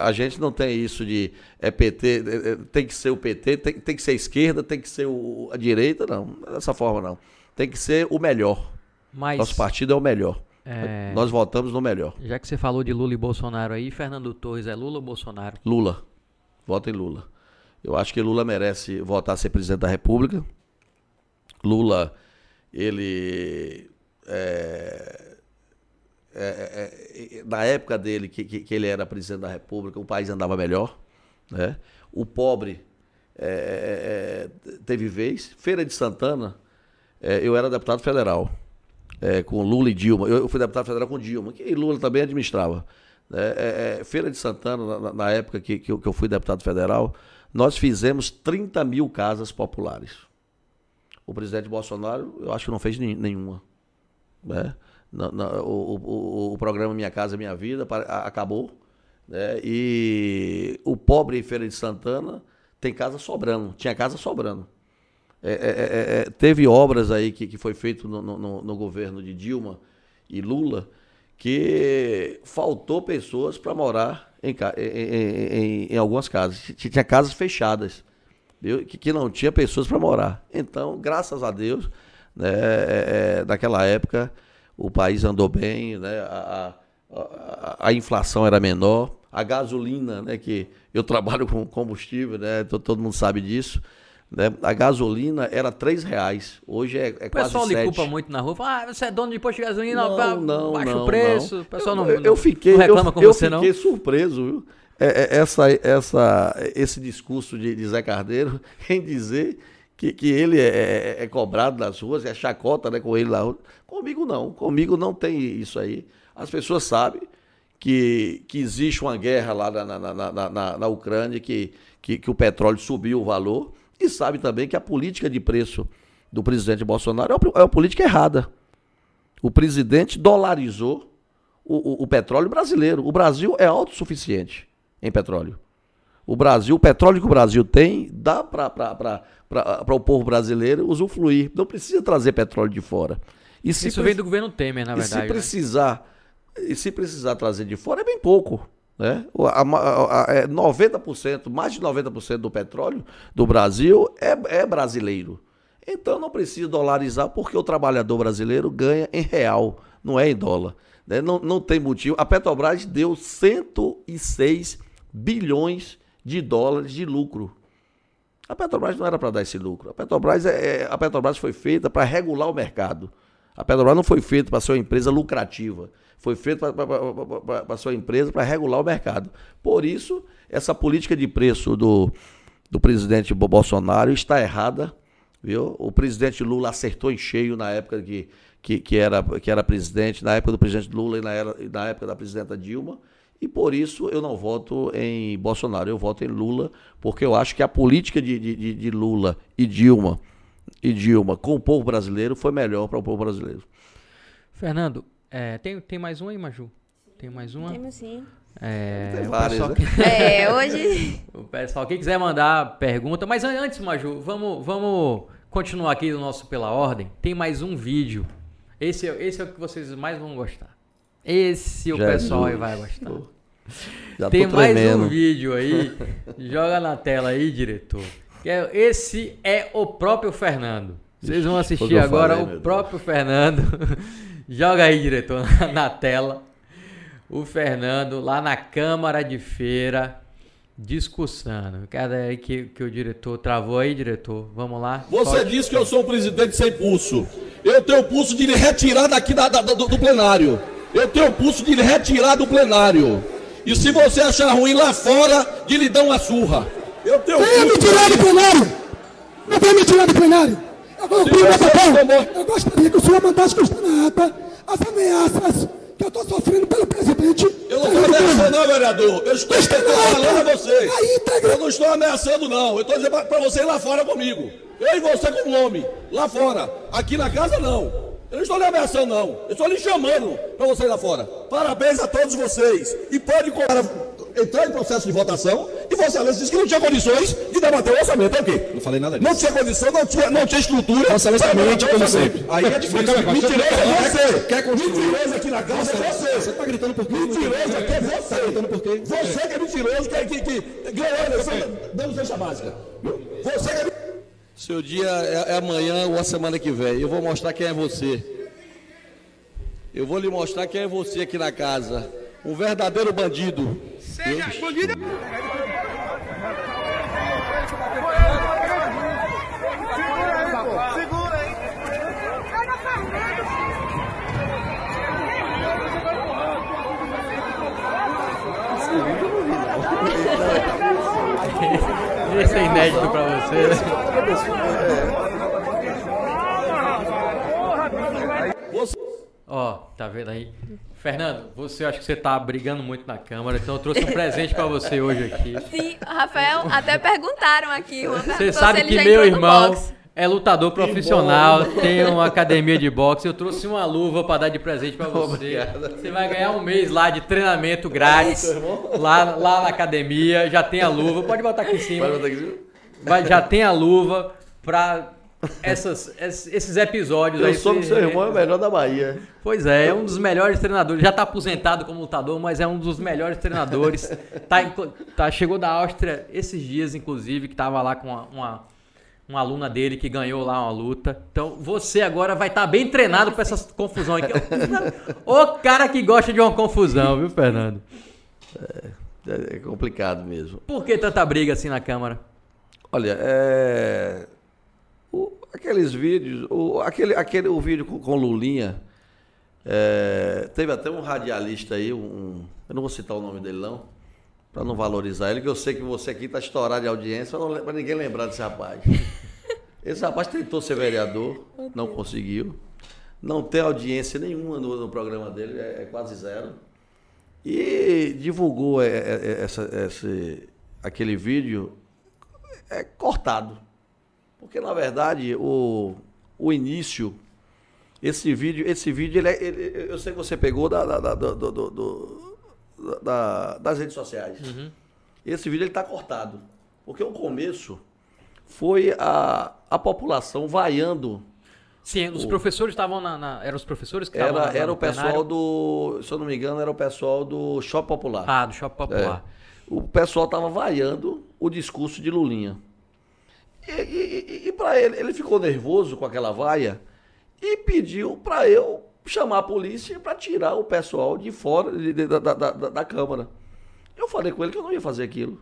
[0.00, 3.94] A gente não tem isso de é PT, tem que ser o PT, tem, tem
[3.94, 6.36] que ser a esquerda, tem que ser o, a direita, não.
[6.50, 7.18] Dessa forma, não.
[7.54, 8.72] Tem que ser o melhor.
[9.12, 10.40] Mas, Nosso partido é o melhor.
[10.64, 11.12] É...
[11.14, 12.14] Nós votamos no melhor.
[12.22, 15.58] Já que você falou de Lula e Bolsonaro aí, Fernando Torres é Lula ou Bolsonaro?
[15.66, 16.04] Lula.
[16.66, 17.32] Vota em Lula.
[17.82, 20.44] Eu acho que Lula merece votar a ser presidente da República.
[21.64, 22.14] Lula,
[22.72, 23.90] ele
[24.26, 25.36] é,
[26.34, 30.30] é, é, é, na época dele, que, que, ele era presidente da República, o país
[30.30, 30.98] andava melhor.
[31.50, 31.76] Né?
[32.12, 32.80] O pobre
[33.36, 35.54] é, é teve vez.
[35.58, 36.56] Feira de Santana,
[37.20, 38.50] eu era deputado federal,
[39.46, 40.26] com Lula e Dilma.
[40.26, 42.84] Eu, eu, fui deputado federal com Dilma, que Lula também administrava.
[43.28, 44.02] Né?
[44.04, 47.14] Feira de Santana, na, na época que, que eu, que eu fui deputado federal,
[47.52, 50.16] nós fizemos 30 mil casas populares.
[51.26, 53.62] O presidente Bolsonaro, eu acho que não fez nenhuma.
[54.42, 54.74] Né?
[55.12, 58.70] o, o, o, programa Minha Casa Minha Vida acabou.
[59.28, 59.60] Né?
[59.62, 62.42] E o pobre Feira de Santana
[62.80, 64.66] tem casa sobrando, tinha casa sobrando.
[65.42, 69.22] É, é, é, é teve obras aí que, que foi feito no, no, no, governo
[69.22, 69.78] de Dilma
[70.30, 70.88] e Lula
[71.36, 76.72] que faltou pessoas para morar em, em, em, em, algumas casas.
[76.76, 78.04] Tinha casas fechadas,
[78.60, 78.84] viu?
[78.84, 80.44] Que, que não tinha pessoas para morar.
[80.52, 81.88] Então, graças a Deus,
[82.34, 84.32] né, é, é, naquela época,
[84.76, 86.20] o país andou bem, né?
[86.20, 86.74] a,
[87.14, 90.36] a, a inflação era menor, a gasolina, né?
[90.36, 92.64] que eu trabalho com combustível, né?
[92.64, 93.80] todo mundo sabe disso,
[94.34, 94.50] Né?
[94.62, 97.84] A gasolina era três reais, hoje é, é quase O pessoal lhe 7.
[97.84, 100.36] culpa muito na rua, fala, ah, você é dono de posto de gasolina, Não, ba-
[100.36, 101.62] não, baixa não, o preço, não.
[101.62, 103.58] o pessoal eu, não, eu fiquei, não reclama eu, com eu você, não?
[103.58, 104.66] fiquei surpreso, viu?
[104.98, 109.58] É, é, essa, essa, esse discurso de, de Zé Carneiro em dizer
[109.98, 113.54] que, que ele é, é- é cobrado nas ruas, é chacota né, com ele lá.
[113.86, 116.06] Comigo não, comigo não tem isso aí.
[116.34, 117.20] As pessoas sabem
[117.78, 122.16] que, que existe uma guerra lá na, na, na, na- na- na Ucrânia, que, que,
[122.16, 123.72] que o petróleo subiu o valor,
[124.04, 125.86] e sabe também que a política de preço
[126.32, 128.48] do presidente Bolsonaro é uma, é política errada.
[129.42, 131.12] O presidente dolarizou
[131.64, 133.06] o, o- o petróleo brasileiro.
[133.06, 134.68] O Brasil é autossuficiente
[135.00, 135.58] em petróleo.
[136.26, 139.22] O Brasil, o petróleo que o Brasil tem, dá para
[139.88, 141.50] o povo brasileiro usufruir.
[141.54, 143.20] Não precisa trazer petróleo de fora.
[143.64, 145.22] E se Isso pre- vem do governo Temer, na e se verdade.
[145.22, 145.28] né?
[145.34, 146.08] precisar,
[146.58, 148.68] e se precisar trazer de fora, é bem pouco.
[148.98, 149.26] Né?
[149.38, 155.40] A- a- a- é 90%, mais de 90% do petróleo do Brasil é, é brasileiro.
[155.86, 160.76] Então não precisa dolarizar, porque o trabalhador brasileiro ganha em real, não é em dólar.
[161.04, 161.20] né?
[161.20, 162.14] Não, não tem motivo.
[162.18, 164.78] A Petrobras deu 106
[165.12, 167.56] bilhões de dólares de lucro.
[168.48, 169.90] A Petrobras não era para dar esse lucro.
[169.90, 173.10] A Petrobras, é, é- a Petrobras foi feita para regular o mercado.
[173.56, 175.90] A Petrobras não foi feita para ser uma empresa lucrativa.
[176.18, 179.30] Foi feita para ser uma empresa para regular o mercado.
[179.62, 182.12] Por isso, essa política de preço do,
[182.70, 184.94] do presidente Bo- Bolsonaro está errada.
[185.42, 185.74] Viu?
[185.78, 188.28] O presidente Lula acertou em cheio na época que,
[188.62, 191.88] que, que, era, que era presidente, na época do presidente Lula e na, era, na
[191.88, 192.98] época da presidenta Dilma.
[193.40, 197.56] E por isso eu não voto em Bolsonaro, eu voto em Lula, porque eu acho
[197.56, 200.20] que a política de, de- de Lula e Dilma
[200.82, 203.62] e Dilma com o povo brasileiro foi melhor para o povo brasileiro.
[204.52, 206.70] Fernando, é, tem, tem mais uma aí, Maju?
[207.18, 207.70] Tem mais uma?
[207.70, 208.24] Temos sim.
[208.60, 209.74] É, Tem o várias, né?
[209.74, 211.20] que- É, hoje.
[211.32, 216.20] O pessoal, quem quiser mandar pergunta, mas an- antes, Maju, vamos, vamos continuar aqui no
[216.20, 217.10] nosso Pela Ordem.
[217.22, 218.26] Tem mais um vídeo.
[218.80, 220.76] Esse, é- esse é o que vocês mais vão gostar.
[221.24, 222.12] Esse o Jesus.
[222.22, 223.10] pessoal aí vai gostar.
[224.18, 225.96] Já Tem tô mais um vídeo aí.
[226.38, 228.02] Joga na tela aí, diretor.
[228.42, 230.96] Que é- Esse é o próprio Fernando.
[231.22, 233.62] Vocês vão o assistir agora falei, o próprio Fernando.
[234.48, 236.42] Joga aí, diretor, na tela.
[237.30, 240.20] O Fernando lá na Câmara de Feira
[240.76, 241.86] discussando.
[241.88, 244.50] Cadê aí que, que o diretor travou aí, diretor?
[244.54, 245.04] Vamos lá.
[245.10, 245.50] Você Solte.
[245.50, 247.26] disse que eu sou um presidente sem pulso.
[247.64, 250.60] Eu tenho pulso de lhe retirar daqui da- da- do, do plenário.
[250.92, 253.22] Eu tenho pulso de lhe retirar do plenário.
[253.64, 256.66] E se você achar ruim lá fora, de lhe dar uma surra.
[257.04, 258.72] Eu tenho Venha me tirar do plenário!
[259.48, 260.58] Não venha me tirar do plenário!
[261.00, 261.96] Eu, vou cumprir meu papel.
[261.98, 264.34] tomou- eu gostaria que o senhor mandasse constar na ata
[264.66, 267.44] as ameaças que eu estou sofrendo pelo presidente.
[267.68, 269.22] Eu não estou ameaçando, não, vereador.
[269.24, 270.70] Eu estou, falando a você.
[270.70, 271.52] A íntegra.
[271.52, 272.76] Eu não estou ameaçando, não.
[272.76, 274.50] Eu estou dizendo para você ir lá fora comigo.
[274.80, 275.86] Eu e você como homem.
[276.10, 276.72] Lá fora.
[276.92, 278.12] Aqui na casa, não.
[278.30, 279.40] Eu não estou lhe ameaçando, não.
[279.46, 281.24] Eu estou lhe chamando para você ir lá fora.
[281.50, 282.96] Parabéns a todos vocês.
[283.10, 283.52] E pode
[284.40, 285.68] entrar em processo de votação.
[286.02, 288.36] E Vossa disse que não tinha condições de debater o orçamento.
[288.36, 288.70] É o quê?
[288.74, 289.30] Não falei nada disso.
[289.30, 291.12] Não tinha condição, não tinha, não tinha estrutura.
[291.12, 292.44] Vossa Excelência mente, como sempre.
[292.48, 293.32] Aí é difícil.
[293.32, 294.40] Mentiroso é você.
[294.40, 296.34] Quer mentiroso aqui na casa é você.
[296.34, 297.12] Você tá gritando por quê?
[297.12, 298.34] Mentiroso aqui é você.
[298.34, 299.02] Tá gritando por quê?
[299.04, 301.54] Você que é mentiroso, que, que, que ganhou a eleição
[301.94, 302.74] dando cesta básica.
[303.44, 303.92] Você que é
[304.56, 307.00] Seu dia é, é amanhã ou a semana que vem.
[307.00, 308.24] Eu vou mostrar quem é você.
[309.94, 312.10] Eu vou lhe mostrar quem é você aqui na casa.
[312.44, 313.80] Um verdadeiro bandido.
[332.42, 333.68] Esse é inédito pra você.
[333.68, 333.74] né?
[339.46, 340.50] Ó, tá vendo aí?
[340.94, 344.54] Fernando, você acha que você tá brigando muito na Câmara, então eu trouxe um presente
[344.54, 345.56] pra você hoje aqui.
[345.70, 348.06] Sim, Rafael, até perguntaram aqui.
[348.06, 350.01] uma Você sabe que meu irmão boxe.
[350.14, 353.26] É lutador profissional, tem uma academia de boxe.
[353.26, 355.58] Eu trouxe uma luva pra dar de presente pra você.
[355.96, 358.44] Você vai ganhar um mês lá de treinamento grátis
[358.98, 360.50] lá, lá na academia.
[360.50, 362.06] Já tem a luva, pode botar aqui em cima.
[362.06, 362.60] Pode botar aqui.
[363.04, 365.12] Vai- já tem a luva pra
[365.62, 367.52] essas, esses episódios aí.
[367.54, 369.18] Eu soube que seu irmão é o melhor da Bahia.
[369.42, 371.02] Pois é, é um dos melhores treinadores.
[371.02, 374.08] Já está aposentado como lutador, mas é um dos melhores treinadores.
[374.48, 374.72] tá, em-
[375.16, 378.64] tá- chegou da Áustria esses dias, inclusive, que estava lá com uma, uma,
[379.32, 381.22] uma aluna dele que ganhou lá uma luta.
[381.32, 384.32] Então você agora vai estar bem treinado para essa confusão aqui.
[385.26, 387.80] O cara que gosta de uma confusão, viu, Fernando?
[389.26, 390.58] É, é complicado mesmo.
[390.66, 392.20] Por que tanta briga assim na Câmara?
[392.90, 394.26] Olha, é,
[395.10, 398.76] o- aqueles vídeos, o, aquele, aquele, o vídeo com, com Lulinha,
[399.64, 403.84] é, teve até um radialista aí, um, eu não vou citar o nome dele não,
[404.52, 407.72] para não valorizar ele, que eu sei que você aqui está estourado de audiência, para
[407.72, 408.82] ninguém lembrar desse rapaz.
[409.84, 412.54] Esse rapaz tentou ser vereador, não conseguiu.
[413.20, 416.54] Não tem audiência nenhuma no, no programa dele, é, é quase zero.
[417.44, 420.48] E divulgou é, é, é, essa, esse,
[420.82, 421.72] aquele vídeo
[422.70, 423.58] é, cortado.
[424.38, 425.94] Porque, na verdade, o,
[426.38, 427.14] o início,
[428.02, 431.14] esse vídeo, esse vídeo ele é- ele- eu sei que você pegou da, da- da-
[431.14, 434.38] do- do- do- da- das redes sociais.
[435.26, 436.40] Esse vídeo está cortado.
[436.84, 437.78] Porque o começo
[438.46, 441.22] foi a, a população vaiando.
[441.82, 444.72] Sim, os O- professores estavam na, na- Eram os professores que estavam Era, na- era
[444.72, 445.24] o pessoal plenário?
[445.28, 446.00] do.
[446.02, 448.24] Se eu não me engano, era o pessoal do Shopping Popular.
[448.26, 449.24] Ah, do Shopping Popular.
[449.28, 449.32] É.
[449.68, 452.56] O pessoal estava vaiando o discurso de Lulinha.
[453.66, 456.80] E, e, e para ele, ele ficou nervoso com aquela vaia
[457.40, 462.18] e pediu para eu chamar a polícia para tirar o pessoal de fora de- da,
[462.18, 463.28] da, da, da Câmara.
[463.96, 465.40] Eu falei com ele que eu não ia fazer aquilo.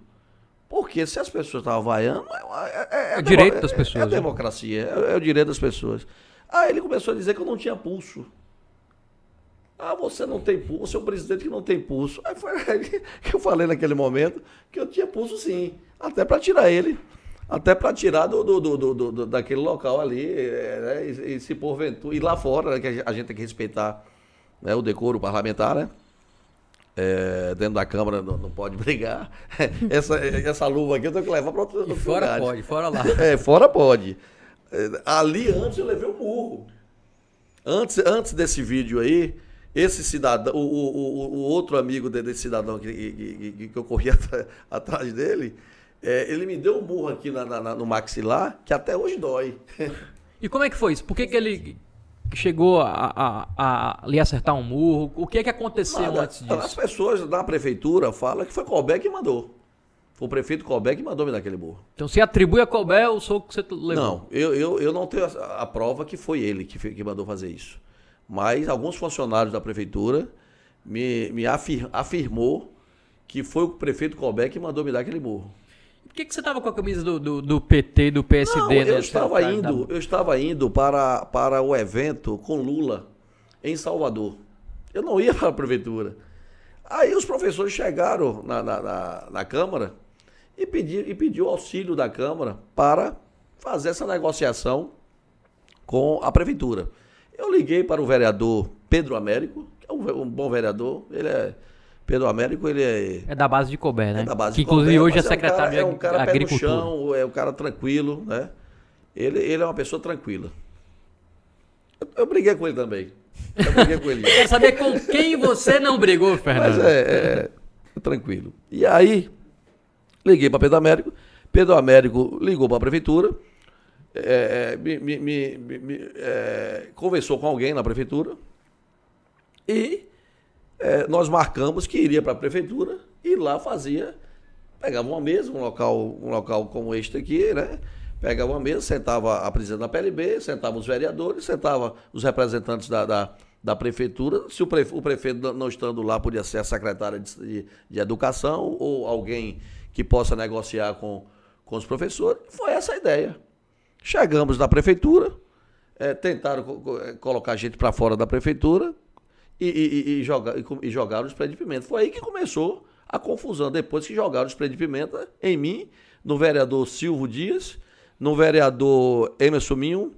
[0.71, 4.07] Porque se as pessoas estavam vaiando, é, é, É demo- direito das é- pessoas, É,
[4.07, 4.11] né?
[4.15, 6.07] democracia, é, é o direito das pessoas.
[6.49, 8.25] Aí ele começou a dizer que eu não tinha pulso.
[9.79, 12.21] Ah, você não tem pulso, você é um presidente que não tem pulso.
[12.25, 12.79] Aí foi aí
[13.23, 14.41] que eu falei naquele momento
[14.71, 16.99] que eu tinha pulso sim, até para tirar ele,
[17.49, 21.55] até para tirar do, do, do, do- daquele local ali, é, né, e, e se
[21.55, 24.05] porventura, e lá fora, né, que a gente- a gente tem que respeitar
[24.63, 25.91] né, o decoro parlamentar, né?
[26.97, 29.31] É, dentro da Câmara não, não pode brigar.
[29.89, 32.41] Essa, essa luva aqui eu tenho que levar para outro, E fora lugar.
[32.41, 33.05] pode, fora lá.
[33.23, 34.17] É, fora pode.
[34.73, 36.67] É, Ali antes eu levei um murro.
[37.65, 39.35] Antes, antes desse vídeo aí,
[39.75, 43.85] esse cidadão, o, o, o- outro amigo de- desse cidadão que, que, que- que eu
[43.85, 44.11] corri
[44.71, 45.55] atrás dele,
[46.03, 49.57] é, ele me deu um murro aqui na- na- no maxilar, que até hoje dói.
[50.43, 51.05] E como é que foi isso?
[51.05, 51.77] Por que, que ele
[52.39, 53.49] chegou a, a,
[54.03, 55.13] a lhe acertar um murro?
[55.17, 56.23] O que é que aconteceu Nada.
[56.23, 56.77] antes As disso?
[56.77, 59.55] pessoas da prefeitura falam que foi Colbert que mandou.
[60.15, 61.79] Foi o prefeito Colbert que mandou me dar aquele murro.
[61.95, 63.95] Então se atribui a Colbert o soco que você levou.
[63.95, 67.25] Não, eu, eu, eu não tenho a, a prova que foi ele que, que mandou
[67.25, 67.81] fazer isso.
[68.29, 70.29] Mas alguns funcionários da prefeitura
[70.85, 72.73] me, me afir- afirmou
[73.27, 75.51] que foi o prefeito Colbert que mandou me dar aquele murro.
[76.11, 78.59] Por que, que você tava com a camisa do, do, do PT e do PSD?
[78.61, 78.91] Não, né?
[78.91, 83.09] eu estava indo, da- eu estava indo para, para o evento com Lula
[83.63, 84.35] em Salvador.
[84.93, 86.17] Eu não ia para a prefeitura.
[86.85, 89.95] Aí os professores chegaram na, na, na, na Câmara
[90.59, 93.17] e pediram e pediu auxílio da Câmara para
[93.61, 94.91] fazer essa negociação
[95.87, 96.91] com a prefeitura.
[97.39, 101.07] Eu liguei para o vereador Pedro Américo, que é um, um bom vereador.
[101.13, 101.55] Ele é
[102.11, 104.21] Pedro Américo, ele é É da base de Colbert, né?
[104.23, 105.93] é da base que de inclusive Colbert, hoje é mas um cara- secretário é um
[105.93, 108.51] de cara pé no chão, é um cara tranquilo, né?
[109.15, 110.51] Ele, ele é uma pessoa tranquila.
[112.01, 113.13] Eu, eu briguei com ele também.
[113.57, 114.23] Eu briguei com ele.
[114.27, 116.83] Quero saber com quem você não brigou, Mas Fernando.
[116.85, 117.51] é, é-
[117.97, 118.53] é tranquilo.
[118.71, 119.31] E aí,
[120.27, 121.13] liguei para Pedro Américo.
[121.53, 123.31] Pedro Américo ligou para a prefeitura.
[124.15, 128.33] é, é, me, me- me- me- me, é, conversou com alguém na prefeitura.
[129.69, 130.05] E
[130.81, 134.15] é, nós marcamos que iria para a prefeitura e lá fazia.
[134.81, 137.79] Pegava uma mesa, um local, um local como este aqui, né?
[138.21, 143.05] Pegava uma mesa, sentava a presidente da PLB, sentava os vereadores, sentava os representantes da,
[143.05, 144.43] da, da prefeitura.
[144.51, 149.07] Se o, o prefeito não- estando lá, podia ser a secretária de, de, educação ou
[149.07, 149.59] alguém
[149.93, 151.27] que possa negociar com,
[151.65, 152.41] com os professores.
[152.51, 153.37] Foi essa a ideia.
[154.03, 155.33] Chegamos na prefeitura,
[155.99, 158.95] eh, tentaram co- co- colocar a gente para fora da prefeitura
[159.61, 161.83] e, e, e, joga- e e jogaram os spray de pimenta.
[161.87, 165.89] Foi aí que começou a confusão, depois que jogaram os spray de pimenta em mim,
[166.25, 167.79] no vereador Silvio Dias,
[168.19, 170.15] no vereador Emerson Minho,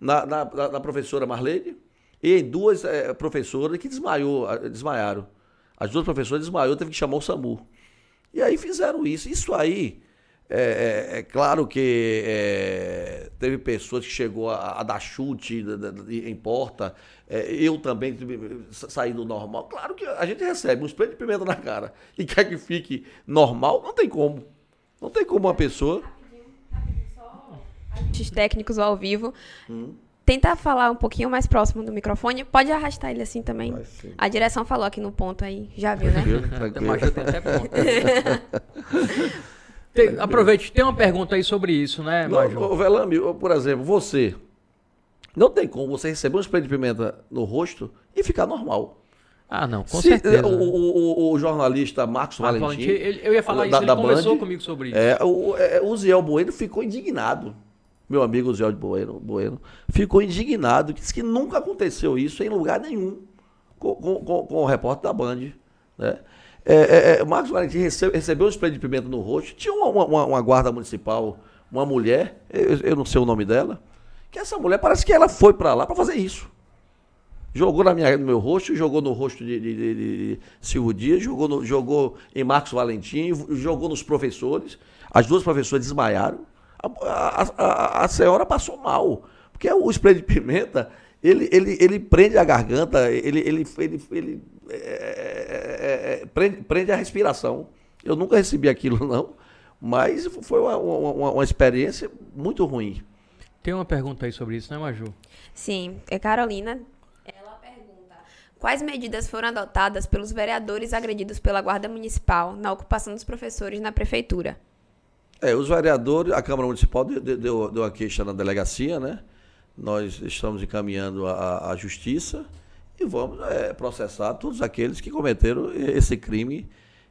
[0.00, 1.76] na, na, na- professora Marlene
[2.22, 5.26] e em duas eh, professoras que desmaiou, desmaiaram.
[5.76, 7.66] As duas professoras desmaiou, teve que chamar o SAMU.
[8.32, 9.28] E aí fizeram isso.
[9.28, 10.00] Isso aí,
[10.54, 15.76] é, é- é claro que é, teve pessoas que chegou a, a dar chute da-
[15.76, 16.94] da- da- em porta.
[17.28, 18.16] É, eu também
[18.70, 19.64] saí do normal.
[19.64, 23.06] Claro que a gente recebe um spray de pimenta na cara e quer que fique
[23.26, 24.44] normal, não tem como.
[25.00, 26.02] Não tem como uma pessoa.
[27.94, 29.32] Ajustes técnicos ao vivo.
[29.68, 29.94] Hum.
[30.24, 32.44] Tentar falar um pouquinho mais próximo do microfone.
[32.44, 33.74] Pode arrastar ele assim também.
[34.16, 35.68] A direção falou aqui no ponto aí.
[35.76, 36.22] Já viu, né?
[36.22, 37.28] Tranquilo, Tem tranquilo.
[37.28, 37.70] até ponto.
[39.94, 42.76] Tem- aproveite, tem uma pergunta aí sobre isso, né, Major?
[42.76, 44.34] Velame, por exemplo, você.
[45.36, 48.98] Não tem como você receber um spray de pimenta no rosto e ficar normal.
[49.48, 50.46] Ah, não, com Se- certeza.
[50.46, 52.64] O, o- o- jornalista Marcos Ah, Valentim.
[52.64, 54.96] Valentim, ele- eu ia falar da- isso, ele da conversou Band, comigo sobre isso.
[54.98, 57.54] É, o, é, o Ziel Bueno ficou indignado.
[58.08, 63.20] Meu amigo Ziel Bueno, bueno ficou indignado, disse que nunca aconteceu isso em lugar nenhum
[63.78, 65.52] com, com- com- com o repórter da Band.
[65.98, 66.18] Né?
[66.64, 69.54] É, é, é, Marcos Valentim rece- recebeu um spray de pimenta no rosto.
[69.56, 71.38] Tinha uma, uma- uma guarda municipal,
[71.70, 73.82] uma mulher, eu, eu não sei o nome dela,
[74.30, 76.50] que essa mulher parece que ela foi pra lá pra fazer isso.
[77.54, 81.22] Jogou na minha, no meu rosto, jogou no rosto de, de, de- de Silvio Dias,
[81.22, 84.78] jogou, no- jogou em Marcos Valentim, jogou nos professores.
[85.10, 86.40] As duas professoras desmaiaram.
[86.82, 89.24] A, a, a- a senhora passou mal.
[89.52, 90.90] Porque o spray de pimenta,
[91.22, 95.41] ele, ele, ele prende a garganta, ele, ele, ele, ele é,
[95.92, 97.68] é, prende, prende a respiração.
[98.04, 99.30] Eu nunca recebi aquilo, não.
[99.80, 103.02] Mas foi uma, uma, uma experiência muito ruim.
[103.62, 105.12] Tem uma pergunta aí sobre isso, né, Maju?
[105.54, 106.80] Sim, é Carolina.
[107.24, 108.16] Ela pergunta:
[108.58, 113.92] Quais medidas foram adotadas pelos vereadores agredidos pela Guarda Municipal na ocupação dos professores na
[113.92, 114.56] prefeitura?
[115.40, 119.20] É, os vereadores, a Câmara Municipal deu, deu- deu, deu a queixa na delegacia, né?
[119.76, 122.44] Nós estamos encaminhando a, a justiça
[123.02, 126.68] e vamos é, processar todos aqueles que cometeram esse crime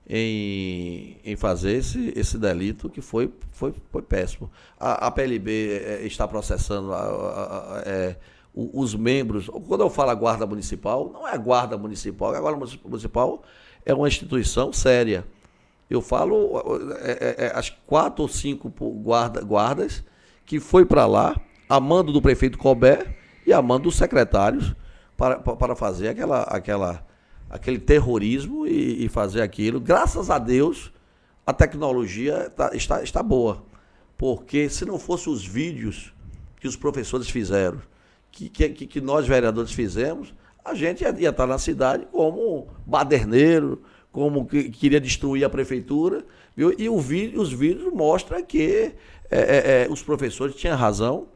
[0.09, 4.49] em, em fazer esse, esse delito que foi, foi, foi péssimo.
[4.79, 8.15] A, a PLB é, está processando a- a- a- é,
[8.53, 9.47] os membros.
[9.67, 13.43] Quando eu falo a Guarda Municipal, não é a Guarda Municipal, a Guarda Municipal
[13.85, 15.25] é uma instituição séria.
[15.89, 16.59] Eu falo
[17.01, 20.03] é, é, é, as quatro ou cinco guarda, guardas
[20.45, 21.39] que foi para lá,
[21.69, 23.07] a mando do prefeito Colbert
[23.47, 24.73] e a mando dos secretários
[25.21, 27.05] para, pa- para fazer aquela, aquela,
[27.47, 29.79] aquele terrorismo e, e fazer aquilo.
[29.79, 30.91] Graças a Deus,
[31.45, 33.63] a tecnologia tá- está, está boa.
[34.17, 36.11] Porque se não fosse os vídeos
[36.59, 37.79] que os professores fizeram,
[38.31, 40.33] que, que, que- nós vereadores fizemos,
[40.65, 43.79] a gente ia, ia estar na cidade como baderneiro,
[44.11, 46.25] como que queria destruir a prefeitura.
[46.57, 46.73] viu?
[46.79, 48.91] E vídeo, os vídeos mostram que
[49.29, 51.27] é, é, é, os professores tinham razão,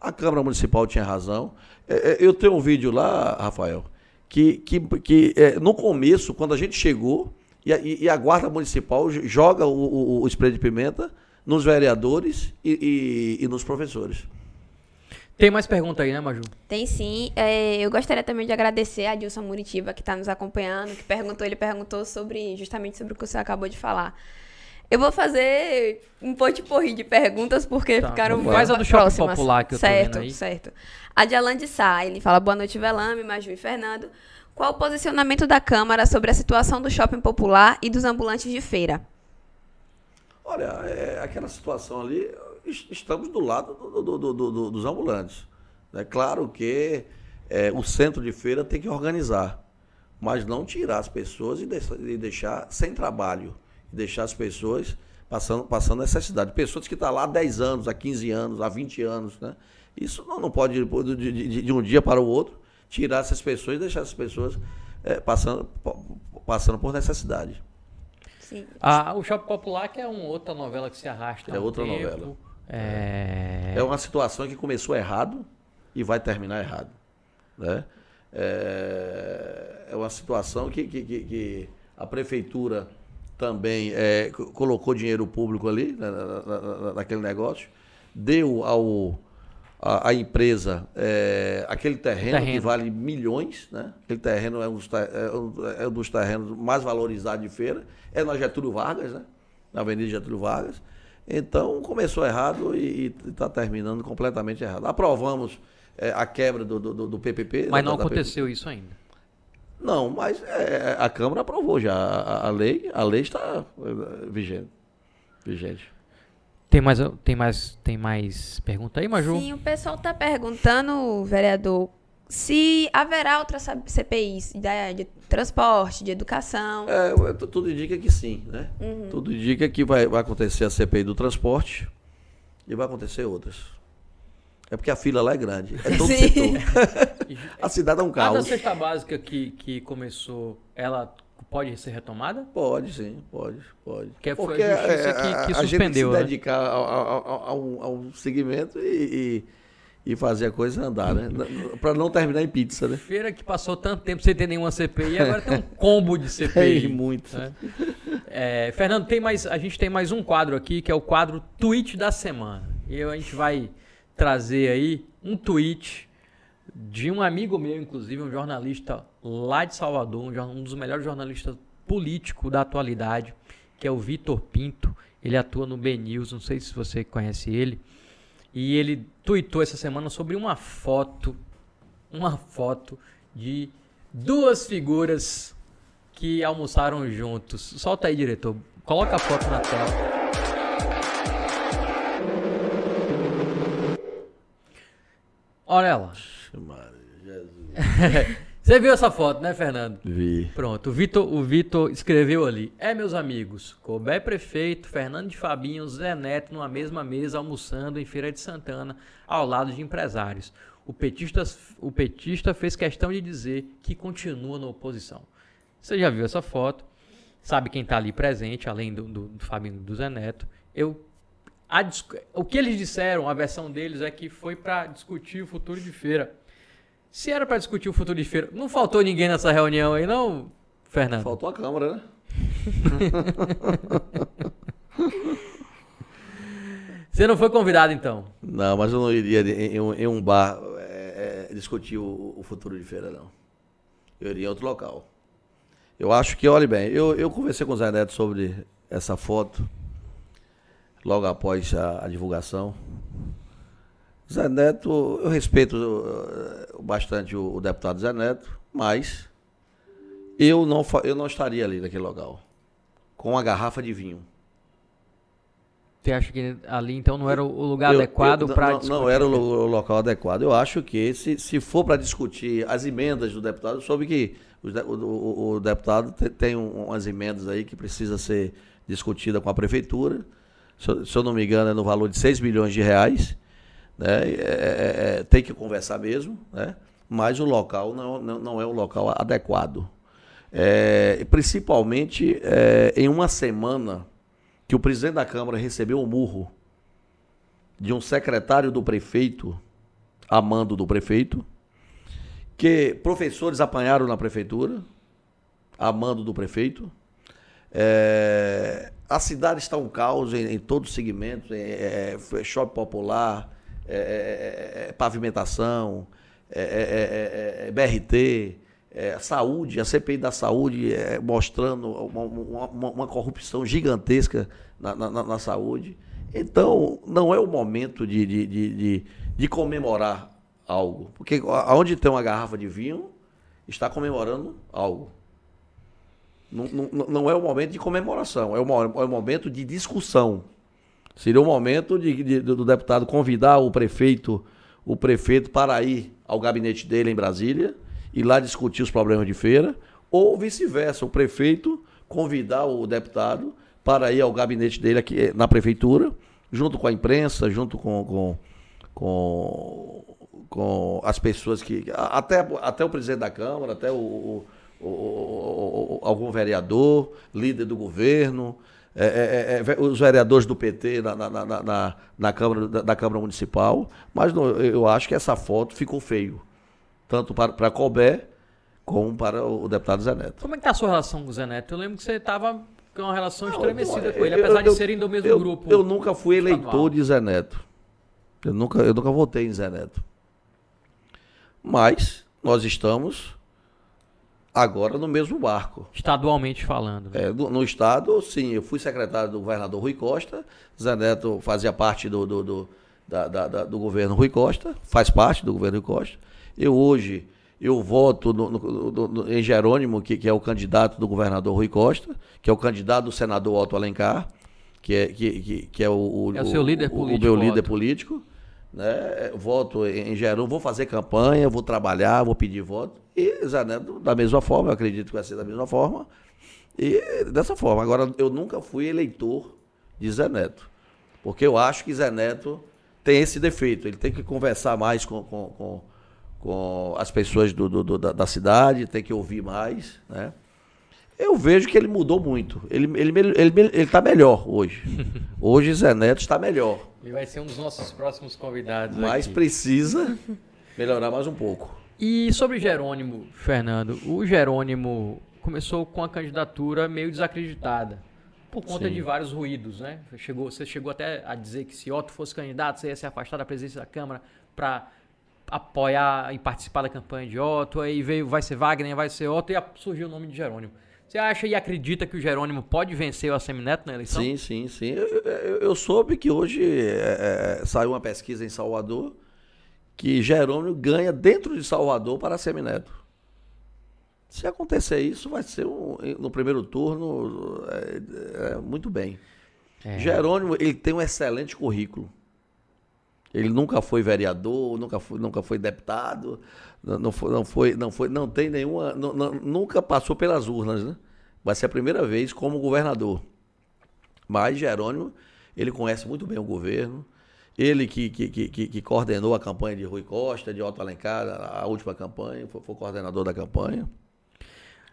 [0.00, 1.52] a Câmara Municipal tinha razão.
[1.88, 3.84] É, é, eu tenho um vídeo lá, Rafael,
[4.28, 7.32] que, que, que é, no começo, quando a gente chegou,
[7.64, 11.10] e a, e- a Guarda Municipal joga o, o, o spray de pimenta
[11.44, 14.24] nos vereadores e, e- e nos professores.
[15.36, 16.42] Tem mais pergunta aí, né, Maju?
[16.66, 17.30] Tem sim.
[17.36, 21.46] É, eu gostaria também de agradecer a Dilson Muritiba, que está nos acompanhando, que perguntou,
[21.46, 24.18] ele perguntou sobre justamente sobre o que você acabou de falar.
[24.90, 28.40] Eu vou fazer um porri de perguntas, porque Tá, ficaram a
[28.78, 29.30] do Shopping próximas.
[29.38, 30.30] Popular que eu tô certo, vendo aí.
[30.32, 30.72] Certo,
[31.14, 34.08] A de Alan de Sá, ele fala, boa noite, Velame, Maju e Fernando.
[34.54, 38.60] Qual o posicionamento da Câmara sobre a situação do Shopping Popular e dos ambulantes de
[38.60, 39.06] feira?
[40.44, 42.30] Olha, é, aquela situação ali,
[42.64, 45.46] es- estamos do lado do- do- do- do- do- dos ambulantes.
[45.94, 47.04] É claro que
[47.50, 49.62] é, o centro de feira tem que organizar,
[50.20, 51.68] mas não tirar as pessoas e,
[52.00, 53.54] e deixar sem trabalho,
[53.92, 54.96] e deixar as pessoas
[55.28, 56.52] passando, passando necessidade.
[56.52, 59.38] Pessoas que estão lá há 10 anos, há 15 anos, há 20 anos.
[59.40, 59.54] Né?
[59.96, 62.58] Isso não, não pode, de, de- de- um dia para o outro,
[62.88, 64.58] tirar essas pessoas e deixar essas pessoas
[65.04, 65.68] é, passando,
[66.46, 67.62] passando por necessidade.
[68.40, 68.66] Sim.
[68.80, 71.54] Ah, o Shopping Popular, que é uma outra novela que se arrasta.
[71.54, 72.02] É um outra tempo.
[72.02, 72.36] novela.
[72.66, 73.74] É...
[73.76, 75.44] É uma situação que começou errado
[75.94, 76.88] e vai terminar errado.
[77.58, 77.84] Né?
[78.32, 82.88] É, é uma situação que, que, que- que a prefeitura
[83.38, 87.68] também é, co- colocou dinheiro público ali, né, na- na- na- naquele negócio,
[88.14, 89.18] deu ao,
[89.80, 92.62] a, a empresa é, aquele terreno, que Terreno.
[92.62, 93.92] vale milhões, né?
[94.02, 97.84] aquele terreno é um, dos é um- é um dos terrenos mais valorizados de feira,
[98.12, 99.22] é na Getúlio Vargas, né?
[99.72, 100.82] na Avenida Getúlio Vargas.
[101.30, 104.86] Então começou errado e está terminando completamente errado.
[104.86, 105.60] Aprovamos
[105.96, 107.68] é, a quebra do, do, do PPP.
[107.70, 108.20] Mas da- não da PPP.
[108.20, 108.97] aconteceu isso ainda.
[109.80, 111.94] Não, mas é, a Câmara aprovou já.
[111.94, 114.68] A, a lei, a lei está é, vigente.
[115.44, 115.92] vigente.
[116.68, 119.38] Tem mais, tem mais, tem mais pergunta aí, Maju?
[119.38, 121.88] Sim, o pessoal está perguntando, vereador,
[122.28, 124.52] se haverá outras CPIs
[124.94, 126.86] de transporte, de educação.
[126.88, 128.68] É, tu- tudo indica que sim, né?
[129.10, 131.88] Tudo indica que vai, vai acontecer a CPI do transporte
[132.66, 133.77] e vai acontecer outras.
[134.70, 135.74] É porque a fila lá é grande.
[135.84, 136.16] É todo Sim.
[136.16, 137.38] setor.
[137.62, 138.46] a cidade é um A da caos.
[138.46, 141.14] cesta básica que, que começou, ela
[141.50, 142.42] pode ser retomada?
[142.52, 144.10] Pode, sim, pode, pode.
[144.20, 146.24] Que foi a Porque justiça é, que- a- que a gente suspendeu, tem né?
[146.24, 149.44] que se dedicar a, a- a- a um, a um segmento e,
[150.06, 151.28] e, e fazer a coisa andar, né?
[151.80, 152.98] Para não terminar em pizza, né?
[152.98, 156.84] Feira que passou tanto tempo sem ter nenhuma CPI, agora tem um combo de CPI.
[156.84, 157.34] É, muito.
[157.38, 157.52] né?
[158.26, 161.42] É, Fernando, tem mais, a gente tem mais um quadro aqui, que é o quadro
[161.58, 162.68] Tweet da Semana.
[162.86, 163.70] E a gente vai
[164.18, 166.08] trazer aí um tweet
[166.74, 171.56] de um amigo meu, inclusive, um jornalista lá de Salvador, um, dos melhores jornalistas
[171.86, 173.32] políticos da atualidade,
[173.78, 174.94] que é o Vitor Pinto.
[175.22, 177.80] Ele atua no B News, não sei se você conhece ele.
[178.52, 181.36] E ele tuitou essa semana sobre uma foto,
[182.12, 182.98] uma foto
[183.34, 183.70] de
[184.12, 185.54] duas figuras
[186.12, 187.60] que almoçaram juntos.
[187.60, 188.56] Solta aí, diretor.
[188.84, 190.17] Coloca a foto na tela.
[195.70, 196.10] Olha
[197.22, 197.52] Jesus.
[198.62, 199.98] Você viu essa foto, né, Fernando?
[200.02, 200.50] Vi.
[200.54, 202.72] Pronto, o Vitor, o Vitor escreveu ali.
[202.78, 208.06] É, meus amigos, Colbé Prefeito, Fernando de Fabinho, Zé Neto numa mesma mesa almoçando em
[208.06, 208.96] Feira de Santana,
[209.26, 210.54] ao lado de empresários.
[210.86, 211.42] O petista,
[211.78, 215.22] o petista fez questão de dizer que continua na oposição.
[215.82, 216.82] Você já viu essa foto,
[217.42, 220.48] sabe quem está ali presente, além do, do, do Fabinho do Zé Neto.
[220.74, 221.07] Eu,
[222.32, 225.92] o que eles disseram, a versão deles, é que foi para discutir o futuro de
[225.92, 226.34] feira.
[227.10, 230.50] Se era para discutir o futuro de feira, não faltou ninguém nessa reunião aí, não,
[230.84, 231.22] Fernando?
[231.22, 232.02] Faltou a Câmara, né?
[237.10, 238.26] Você não foi convidado, então?
[238.40, 242.78] Não, mas eu não iria em, um- um bar é, é, discutir o, o futuro
[242.78, 243.28] de feira, não.
[244.20, 245.08] Eu iria em outro local.
[245.98, 248.54] Eu acho que, olhe bem, eu, eu conversei com o Zé Neto sobre
[248.88, 249.68] essa foto,
[251.04, 252.74] logo após a, a divulgação.
[254.30, 255.76] Zé Neto, eu respeito
[256.06, 259.26] eh, bastante o, o deputado Zé Neto, mas
[260.38, 262.40] eu não, eu não estaria ali naquele local
[263.16, 264.20] com uma garrafa de vinho.
[266.02, 269.24] Você acha que ali, então, não era o lugar Eu- adequado para não, não era
[269.26, 270.42] o, lo- o local adequado.
[270.42, 274.36] Eu acho que se, se for para discutir as emendas do deputado, eu soube que
[274.62, 278.54] o, o- o deputado te- tem um- umas emendas aí que precisa ser
[278.86, 280.24] discutida com a prefeitura.
[280.78, 283.36] Se, eu- não me engano, é no valor de 6 milhões de reais.
[283.96, 284.28] Né?
[284.30, 286.76] E, é- é- é- tem que conversar mesmo, né?
[287.08, 289.88] mas o local não, não, não é o local adequado.
[290.52, 294.06] É, principalmente é, em uma semana
[294.66, 296.50] que o presidente da Câmara recebeu um murro
[297.78, 299.58] de um secretário do prefeito,
[300.28, 301.44] a mando do prefeito,
[302.56, 304.82] que professores apanharam na prefeitura,
[305.78, 306.90] a mando do prefeito.
[307.72, 313.52] É, a cidade está um caos em, em todos os segmentos, é, é, shopping popular,
[313.86, 316.06] é, é, pavimentação,
[316.50, 318.56] é, é, é, BRT,
[318.90, 320.92] é, saúde, a CPI da saúde
[321.22, 324.48] mostrando uma, uma- uma- corrupção gigantesca
[324.80, 325.96] na, na- na- saúde.
[326.34, 329.06] Então, não é o momento de, de, de, de-
[329.36, 331.10] de comemorar algo.
[331.14, 333.10] Porque aonde tem uma garrafa de vinho,
[333.66, 335.10] está comemorando algo.
[336.50, 336.64] Não,
[337.08, 340.44] não, é o momento de comemoração, é o, é o momento de discussão.
[341.14, 344.42] Seria o momento de, de- do deputado convidar o prefeito,
[344.84, 347.74] o prefeito para ir ao gabinete dele em Brasília
[348.14, 349.74] e lá discutir os problemas de feira,
[350.10, 353.52] ou vice-versa, o prefeito convidar o deputado
[353.84, 356.12] para ir ao gabinete dele aqui eh, na prefeitura,
[356.50, 358.38] junto com a imprensa, junto com, com,
[358.94, 360.04] com,
[360.48, 361.84] com as pessoas que.
[361.92, 364.44] Até, até o presidente da Câmara, até o, o-
[364.80, 368.56] algum vereador, líder do governo,
[368.94, 372.96] é, é, é, ve- os vereadores do PT na, na, na, na- na Câmara, da,
[372.96, 376.40] Câmara Municipal, mas não, eu acho que essa foto ficou feio,
[377.06, 378.24] tanto para, para Colbert
[378.84, 380.40] como para o deputado Zé Neto.
[380.42, 381.74] Como é que tá a sua relação com o Zé Neto?
[381.74, 382.60] Eu lembro que você estava
[382.94, 385.38] com uma relação estremecida Eu- com ele, eu- apesar eu- de serem do mesmo eu-
[385.38, 385.70] grupo.
[385.70, 386.90] Eu nunca fui eleitor estadual.
[386.90, 387.60] de Zé Neto.
[388.44, 390.02] Eu nunca, eu nunca votei em Zé Neto.
[391.62, 393.36] Mas nós estamos
[394.62, 395.86] agora no mesmo barco.
[395.94, 397.10] Estadualmente falando.
[397.10, 397.24] né?
[397.24, 400.44] É, no, no estado, sim, eu fui secretário do governador Rui Costa,
[400.80, 402.68] Zé Neto fazia parte do, do, do,
[403.06, 406.16] da- da- da- do governo Rui Costa, faz parte do governo Rui Costa.
[406.56, 407.24] Eu hoje,
[407.60, 412.14] eu voto no- no- em Jerônimo, que, que é o candidato do governador Rui Costa,
[412.42, 414.28] que é o candidato do senador Otto Alencar,
[414.82, 417.30] que é, que, que, que é o, o, É o seu líder o- político, O
[417.30, 417.68] meu líder Otto.
[417.68, 418.22] político.
[418.72, 419.30] Né?
[419.34, 423.00] Voto em Jerônimo, vou fazer campanha, vou trabalhar, vou pedir voto.
[423.16, 426.06] E Zé Neto, da mesma forma, eu acredito que vai ser da mesma forma.
[426.78, 427.82] E dessa forma.
[427.82, 429.56] Agora, eu nunca fui eleitor
[429.98, 430.68] de Zé Neto.
[431.22, 432.60] Porque eu acho que Zé Neto
[433.02, 433.88] tem esse defeito.
[433.88, 435.80] Ele tem que conversar mais com, com, com,
[436.38, 439.98] com as pessoas do, do- do- da, da cidade, tem que ouvir mais.
[440.08, 440.32] Né?
[441.18, 442.62] Eu vejo que ele mudou muito.
[442.70, 444.82] Ele está ele, ele, ele, tá melhor hoje.
[445.40, 446.88] Hoje Zé Neto está melhor.
[447.02, 448.96] Ele vai ser um dos nossos próximos convidados.
[448.96, 449.34] Mas aqui.
[449.34, 450.16] precisa
[450.76, 451.76] melhorar mais um pouco.
[451.98, 457.98] E sobre Jerônimo, Fernando, o Jerônimo começou com a candidatura meio desacreditada.
[458.50, 458.94] Por conta Sim.
[458.94, 459.98] de vários ruídos, né?
[460.16, 463.36] Chegou, você chegou até a dizer que se Otto fosse candidato, você ia se afastar
[463.36, 464.22] da presidência da Câmara
[464.54, 464.88] para
[465.50, 469.52] apoiar e participar da campanha de Otto, aí veio, vai ser Wagner, vai ser Otto,
[469.52, 470.72] e surgiu o nome de Jerônimo.
[471.08, 474.22] Você acha e acredita que o Jerônimo pode vencer o Assemineto na eleição?
[474.22, 474.90] Sim, sim, sim.
[474.90, 479.16] Eu, eu, eu soube que hoje é, é, saiu uma pesquisa em Salvador
[479.96, 482.92] que Jerônimo ganha dentro de Salvador para Semineto.
[484.28, 489.18] Se acontecer isso, vai ser um, no primeiro turno é, é, muito bem.
[489.82, 489.98] É.
[489.98, 492.12] Jerônimo ele tem um excelente currículo.
[493.32, 496.40] Ele nunca foi vereador, nunca foi, nunca foi deputado,
[496.82, 500.96] não foi, não foi, não foi, não tem nenhuma, não, nunca passou pelas urnas, né?
[501.44, 503.22] Vai ser a primeira vez como governador.
[504.26, 505.12] Mas Jerônimo,
[505.56, 507.04] ele conhece muito bem o governo.
[507.56, 511.66] Ele que, que, que, que coordenou a campanha de Rui Costa, de Otto Alencar, a
[511.66, 513.88] última campanha, foi, foi coordenador da campanha.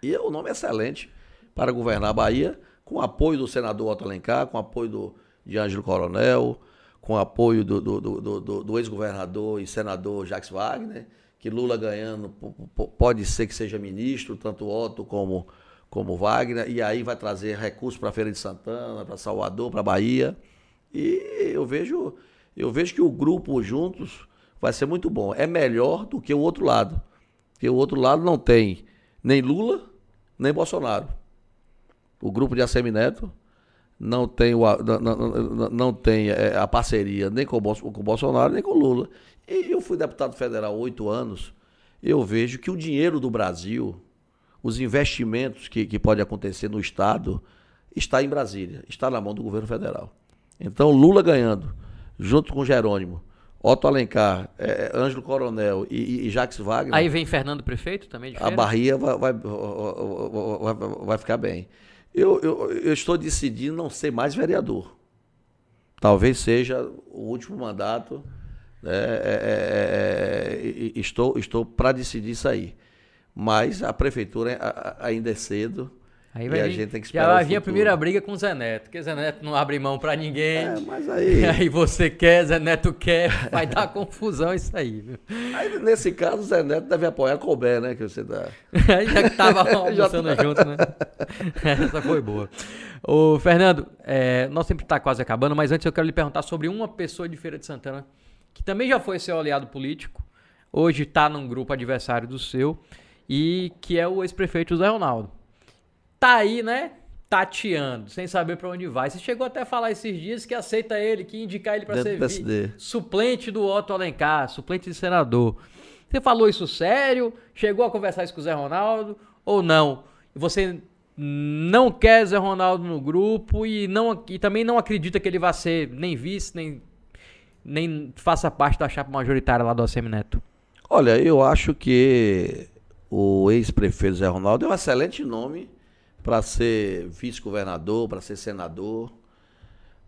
[0.01, 1.11] E o nome é excelente
[1.53, 5.15] para governar a Bahia, com apoio do senador Otto Alencar, com apoio do,
[5.45, 6.59] de Ângelo Coronel,
[7.01, 11.07] com apoio do, do, do, do, do ex-governador e senador Jacques Wagner,
[11.45, 12.29] que Lula ganhando
[12.97, 15.45] pode ser que seja ministro, tanto Otto como,
[15.91, 19.83] como Wagner, e aí vai trazer recursos para a Feira de Santana, para Salvador, para
[19.83, 20.35] Bahia.
[20.91, 22.15] E eu vejo,
[22.57, 24.27] eu vejo que o grupo juntos
[24.59, 25.35] vai ser muito bom.
[25.35, 26.99] É melhor do que o outro lado.
[27.53, 28.83] Porque o outro lado não tem
[29.23, 29.87] nem Lula,
[30.39, 31.09] nem Bolsonaro.
[32.19, 33.31] O grupo de Assemineto
[33.99, 38.03] não tem, o, não, não, não tem é, a parceria nem com o, com o
[38.03, 39.09] Bolsonaro, nem com o Lula.
[39.47, 41.53] E eu fui deputado federal oito anos,
[42.01, 43.95] eu vejo que o dinheiro do Brasil,
[44.61, 47.41] os investimentos que, que pode acontecer no Estado,
[47.95, 50.13] está em Brasília, está na mão do governo federal.
[50.59, 51.75] Então, Lula ganhando,
[52.19, 53.21] junto com Jerônimo,
[53.61, 56.93] Otto Alencar, é, Ângelo Coronel e, e, Jacques Wagner.
[56.93, 60.73] Aí vem Fernando Prefeito também de A Bahia vai, vai, vai,
[61.03, 61.67] vai ficar bem.
[62.16, 64.95] Eu, eu, eu estou decidindo não ser mais vereador.
[65.99, 68.24] Talvez seja o último mandato.
[68.82, 68.93] Né?
[68.93, 72.74] É, é, é, é estou estou para decidir isso aí.
[73.36, 74.57] Mas a prefeitura
[74.97, 75.91] ainda é cedo.
[76.38, 77.27] Aí vai, e a gente tem que esperar.
[77.27, 79.79] Já vai vir a primeira briga com o Zé Neto, porque Zé Neto não abre
[79.79, 80.65] mão para ninguém.
[80.65, 81.45] É, mas aí.
[81.47, 85.17] aí você quer, Zé Neto quer, vai dar confusão isso aí, viu?
[85.55, 87.95] Aí, nesse caso, o Zé Neto deve apoiar a Colbert, né?
[87.95, 88.49] Que você dá.
[88.93, 90.43] aí já que tava almoçando tá.
[90.43, 90.75] junto, né?
[91.63, 92.49] Essa foi boa.
[93.01, 96.67] Ô, Fernando, é, nós sempre está quase acabando, mas antes eu quero lhe perguntar sobre
[96.67, 98.05] uma pessoa de Feira de Santana
[98.53, 100.23] que também já foi seu aliado político,
[100.71, 102.79] hoje está num grupo adversário do seu,
[103.27, 105.29] e que é o ex-prefeito José Ronaldo
[106.20, 106.91] tá aí, né?
[107.30, 109.09] Tateando, sem saber para onde vai.
[109.09, 112.74] Você chegou até a falar esses dias que aceita ele, que indicar ele para ser
[112.78, 115.57] suplente do Otto Alencar, suplente de senador.
[116.09, 117.34] Você falou isso sério?
[117.53, 120.03] Chegou a conversar isso com o Zé Ronaldo ou não?
[120.36, 120.80] Você
[121.18, 125.53] não quer Zé Ronaldo no grupo e, não, e também não acredita que ele vai
[125.53, 126.82] ser nem vice, nem,
[127.63, 130.41] nem faça parte da chapa majoritária lá do ACM Neto?
[130.89, 132.68] Olha, eu acho que
[133.09, 135.70] o ex-prefeito Zé Ronaldo é um excelente nome
[136.26, 139.13] para ser vice-governador, para ser senador,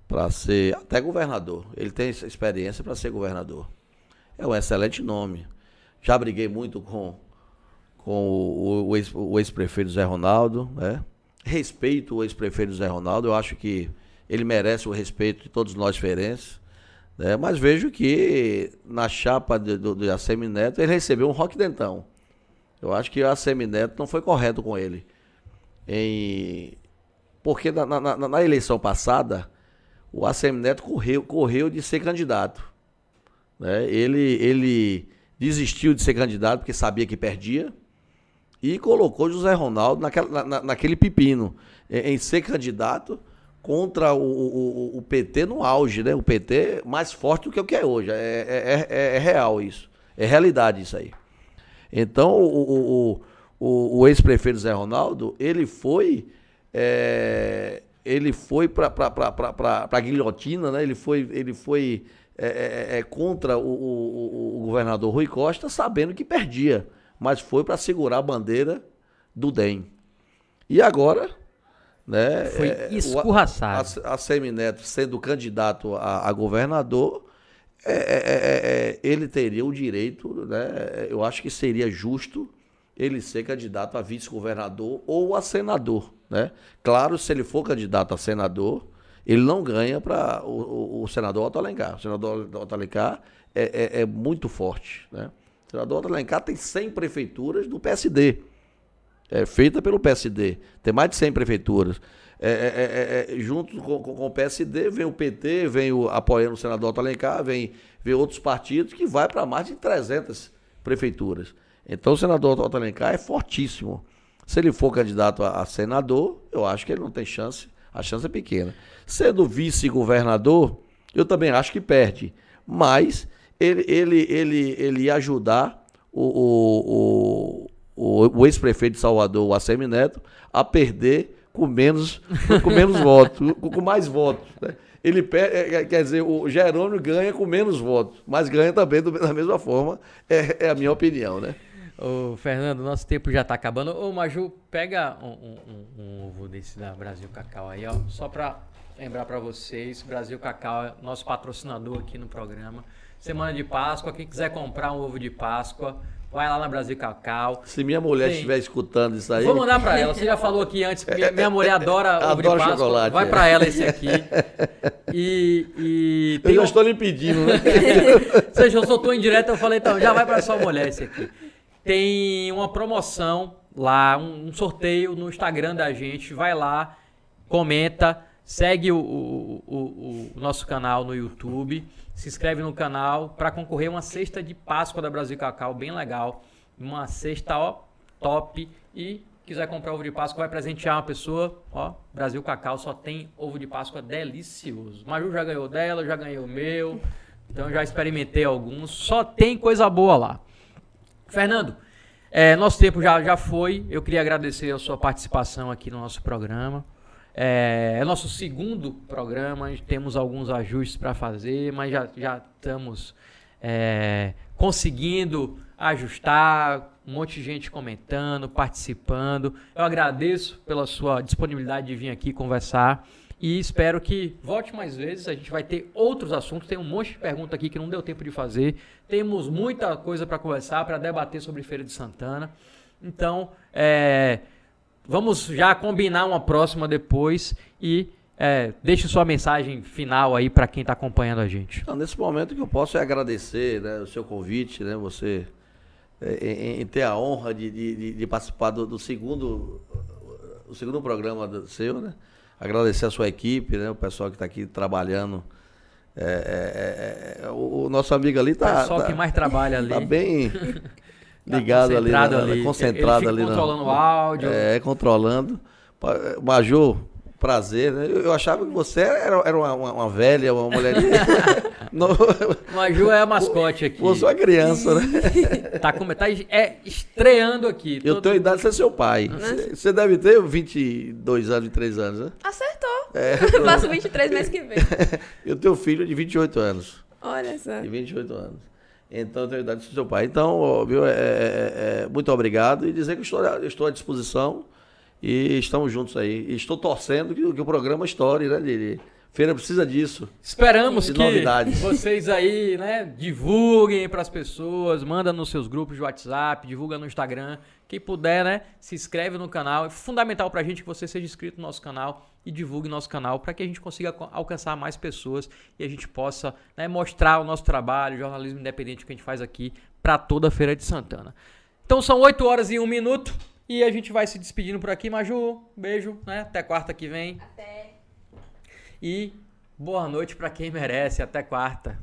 [0.08, 1.64] para ser até governador.
[1.78, 3.70] Ele tem experiência para ser governador.
[4.36, 5.46] É um excelente nome.
[6.02, 7.20] Já briguei muito com,
[8.00, 11.06] com o, o ex-prefeito Zé Ronaldo, né?
[11.46, 13.88] Respeito o ex-prefeito Zé Ronaldo, eu acho que
[14.28, 16.60] ele merece o respeito de todos nós feirenses.
[17.16, 17.38] Né?
[17.38, 22.06] Mas vejo que na chapa do, do, do Assemi Neto ele recebeu um rock dentão.
[22.82, 25.06] Eu acho que o Assemi Neto não foi correto com ele
[25.88, 26.78] em
[27.42, 29.50] porque na, na, na eleição passada
[30.12, 32.62] o ACM Neto correu, correu de ser candidato.
[33.60, 33.86] Né?
[33.86, 35.10] Ele, ele
[35.40, 37.74] desistiu de ser candidato porque sabia que perdia
[38.62, 41.56] e colocou José Ronaldo naquela, na, naquele pepino
[41.90, 43.20] em, em, ser candidato
[43.62, 46.16] contra o, o, o, PT no auge, né?
[46.16, 48.10] O PT mais forte do que o que é hoje.
[48.12, 49.90] É, é, é, é real isso.
[50.18, 51.12] É realidade isso aí.
[51.92, 53.22] Então, o,
[53.60, 56.28] o, o, ex-prefeito Zé Ronaldo, ele foi.
[56.74, 58.94] É, ele foi para
[59.92, 60.82] a guilhotina, né?
[60.82, 62.06] ele foi, ele foi
[62.38, 66.88] é, é, é, é contra o, o, o, governador Rui Costa, sabendo que perdia,
[67.20, 68.82] mas foi para segurar a bandeira
[69.36, 69.92] do DEM.
[70.70, 71.30] E agora,
[72.08, 72.46] né?
[72.46, 74.02] Foi é, escorraçado.
[74.06, 77.26] A, a Semineto sendo candidato a, a governador,
[79.04, 81.08] ele teria o direito, né?
[81.10, 82.50] Eu acho que seria justo
[82.98, 86.14] ele ser candidato a vice-governador ou a senador.
[86.30, 86.52] Né?
[86.84, 88.88] Claro, se ele for candidato a senador,
[89.26, 91.96] ele não ganha para o, o, o, senador Otto Alencar.
[91.96, 93.22] O senador Otto Alencar
[93.54, 95.08] é, é, é muito forte.
[95.12, 95.30] Né?
[95.68, 98.42] O senador Otto Alencar tem 100 prefeituras do PSD.
[99.30, 100.58] é feita pelo PSD.
[100.82, 102.02] Tem mais de 100 prefeituras.
[102.40, 106.08] É, é, é, é, junto com, com, com, o PSD, vem o PT, vem o
[106.08, 107.72] apoiando o senador Otto Alencar, vem,
[108.04, 110.52] vem outros partidos que vai para mais de 300
[110.84, 111.56] prefeituras.
[111.88, 114.04] Então o senador Otto Alencar é fortíssimo.
[114.46, 117.68] Se ele for candidato a, senador, eu acho que ele não tem chance.
[117.94, 118.74] A chance é pequena.
[119.06, 120.80] Sendo vice-governador,
[121.14, 122.34] eu também acho que perde.
[122.66, 123.28] Mas
[123.60, 130.22] ele, ele, ele, ele ajudar o, o, o, o ex-prefeito de Salvador, o ACM Neto,
[130.52, 132.22] a perder com menos,
[132.64, 134.48] com menos votos, com, com, mais votos.
[134.62, 134.76] Né?
[135.04, 139.02] Ele perde, é, é, quer dizer, o Jerônimo ganha com menos votos, mas ganha também
[139.02, 141.56] do, da mesma forma, é, é, a minha opinião, né?
[142.00, 143.98] Ô, Fernando, nosso tempo já está acabando.
[143.98, 148.60] Ô, Maju, pega um, um, um, ovo desse da Brasil Cacau aí, ó, só para
[149.00, 152.84] lembrar para vocês, Brasil Cacau é nosso patrocinador aqui no programa.
[153.20, 155.98] Semana de Páscoa, quem quiser comprar um ovo de Páscoa,
[156.32, 157.64] vai lá na Brasil Cacau.
[157.66, 159.44] Se minha mulher estiver escutando isso aí.
[159.44, 160.14] Vou mandar para ela.
[160.14, 162.78] Você já falou aqui antes minha, mulher adora ovo adora de Páscoa.
[162.78, 163.30] Chocolate, vai é.
[163.30, 164.08] para ela esse aqui.
[165.12, 166.64] E, e eu já um...
[166.64, 167.60] estou lhe pedindo, né?
[168.54, 171.28] Você já soltou em direto, eu falei, então, já vai para sua mulher esse aqui.
[171.88, 176.34] Tem uma promoção lá, um, um sorteio no Instagram da gente.
[176.34, 176.98] Vai lá,
[177.48, 183.52] comenta, segue o, o, o, o nosso canal no YouTube se inscreve no canal para
[183.52, 186.44] concorrer uma cesta de Páscoa da Brasil Cacau, bem legal.
[186.78, 187.84] Uma cesta, ó,
[188.20, 188.70] top.
[188.94, 191.64] E quiser comprar ovo de Páscoa, vai presentear uma pessoa.
[191.72, 195.06] Ó, Brasil Cacau só tem ovo de Páscoa delicioso.
[195.08, 197.00] Maju já ganhou dela, já ganhei o meu.
[197.50, 198.92] Então já experimentei alguns.
[198.92, 200.40] Só tem coisa boa lá.
[201.28, 201.76] Fernando,
[202.32, 203.86] é, nosso tempo já, já foi.
[203.90, 206.86] Eu queria agradecer a sua participação aqui no nosso programa.
[207.34, 213.14] É, é nosso segundo programa, temos alguns ajustes para fazer, mas já, já estamos
[213.62, 219.54] é, conseguindo ajustar, um monte de gente comentando, participando.
[219.76, 223.08] Eu agradeço pela sua disponibilidade de vir aqui conversar
[223.40, 225.28] e espero que volte mais vezes.
[225.28, 228.02] A gente vai ter outros assuntos, tem um monte de pergunta aqui que não deu
[228.02, 228.76] tempo de fazer.
[229.08, 232.52] Temos muita coisa para conversar, para debater sobre Feira de Santana.
[233.02, 234.40] Então, é,
[235.08, 240.82] Vamos já combinar uma próxima depois e é, deixe sua mensagem final aí para quem
[240.82, 241.82] está acompanhando a gente.
[241.88, 245.48] Não, nesse momento que eu posso é agradecer né, o seu convite, né, você
[246.20, 249.82] é, em, em, ter a honra de, de, de participar do, do, segundo
[250.68, 252.14] o segundo programa do seu, né?
[252.60, 255.44] Agradecer a sua equipe, né, o pessoal que está aqui trabalhando.
[256.16, 258.72] É, é, é, é, o, nosso amigo ali está.
[258.74, 259.88] O pessoal tá, que mais trabalha ali.
[259.88, 260.52] Está bem.
[261.50, 263.42] Tá ligado ali, na, ali, concentrado ali.
[263.42, 264.50] Controlando o áudio.
[264.52, 265.58] É, controlando.
[266.44, 266.98] Major,
[267.40, 268.06] prazer, né?
[268.06, 270.96] Eu, eu, achava que você era, era uma, uma, uma velha, uma mulher.
[271.92, 272.08] no...
[272.74, 274.02] Maju é a mascote aqui.
[274.02, 275.22] Você é uma criança, né?
[275.82, 278.00] tá, como, tá é, estreando aqui.
[278.04, 279.30] Eu tenho a idade de ser seu pai.
[279.70, 282.32] Você deve ter 22 anos, 23 anos, né?
[282.44, 282.90] Acertou.
[283.14, 284.78] É, eu faço 23 meses que vem.
[285.46, 287.04] eu tenho filho de 28 anos.
[287.22, 287.80] Olha só.
[287.80, 288.68] De 28 anos.
[289.10, 290.26] Então, eu tenho a idade do seu pai.
[290.26, 294.66] Então, viu, é, é, é, é, muito obrigado e dizer que estou, estou à disposição
[295.22, 296.46] e estamos juntos aí.
[296.50, 299.00] E estou torcendo que, que o programa estoure, né, Lili?
[299.38, 300.28] Feira precisa disso.
[300.42, 301.78] Esperamos que novidades.
[301.80, 307.06] vocês aí, né, divulguem para as pessoas, manda nos seus grupos de WhatsApp, divulga no
[307.06, 307.60] Instagram.
[307.88, 309.86] Quem puder, né, se inscreve no canal.
[309.86, 313.08] É fundamental para a gente que você seja inscrito no nosso canal e divulgue nosso
[313.08, 317.40] canal para que a gente consiga alcançar mais pessoas e a gente possa né, mostrar
[317.40, 319.72] o nosso trabalho, o jornalismo independente que a gente faz aqui
[320.02, 321.36] para toda a Feira de Santana.
[321.86, 323.36] Então são 8 horas e 1 minuto
[323.70, 325.12] e a gente vai se despedindo por aqui.
[325.12, 326.40] Maju, beijo, né?
[326.40, 327.38] Até quarta que vem.
[327.40, 327.77] Até.
[329.02, 329.34] E
[329.78, 331.22] boa noite para quem merece.
[331.22, 332.00] Até quarta.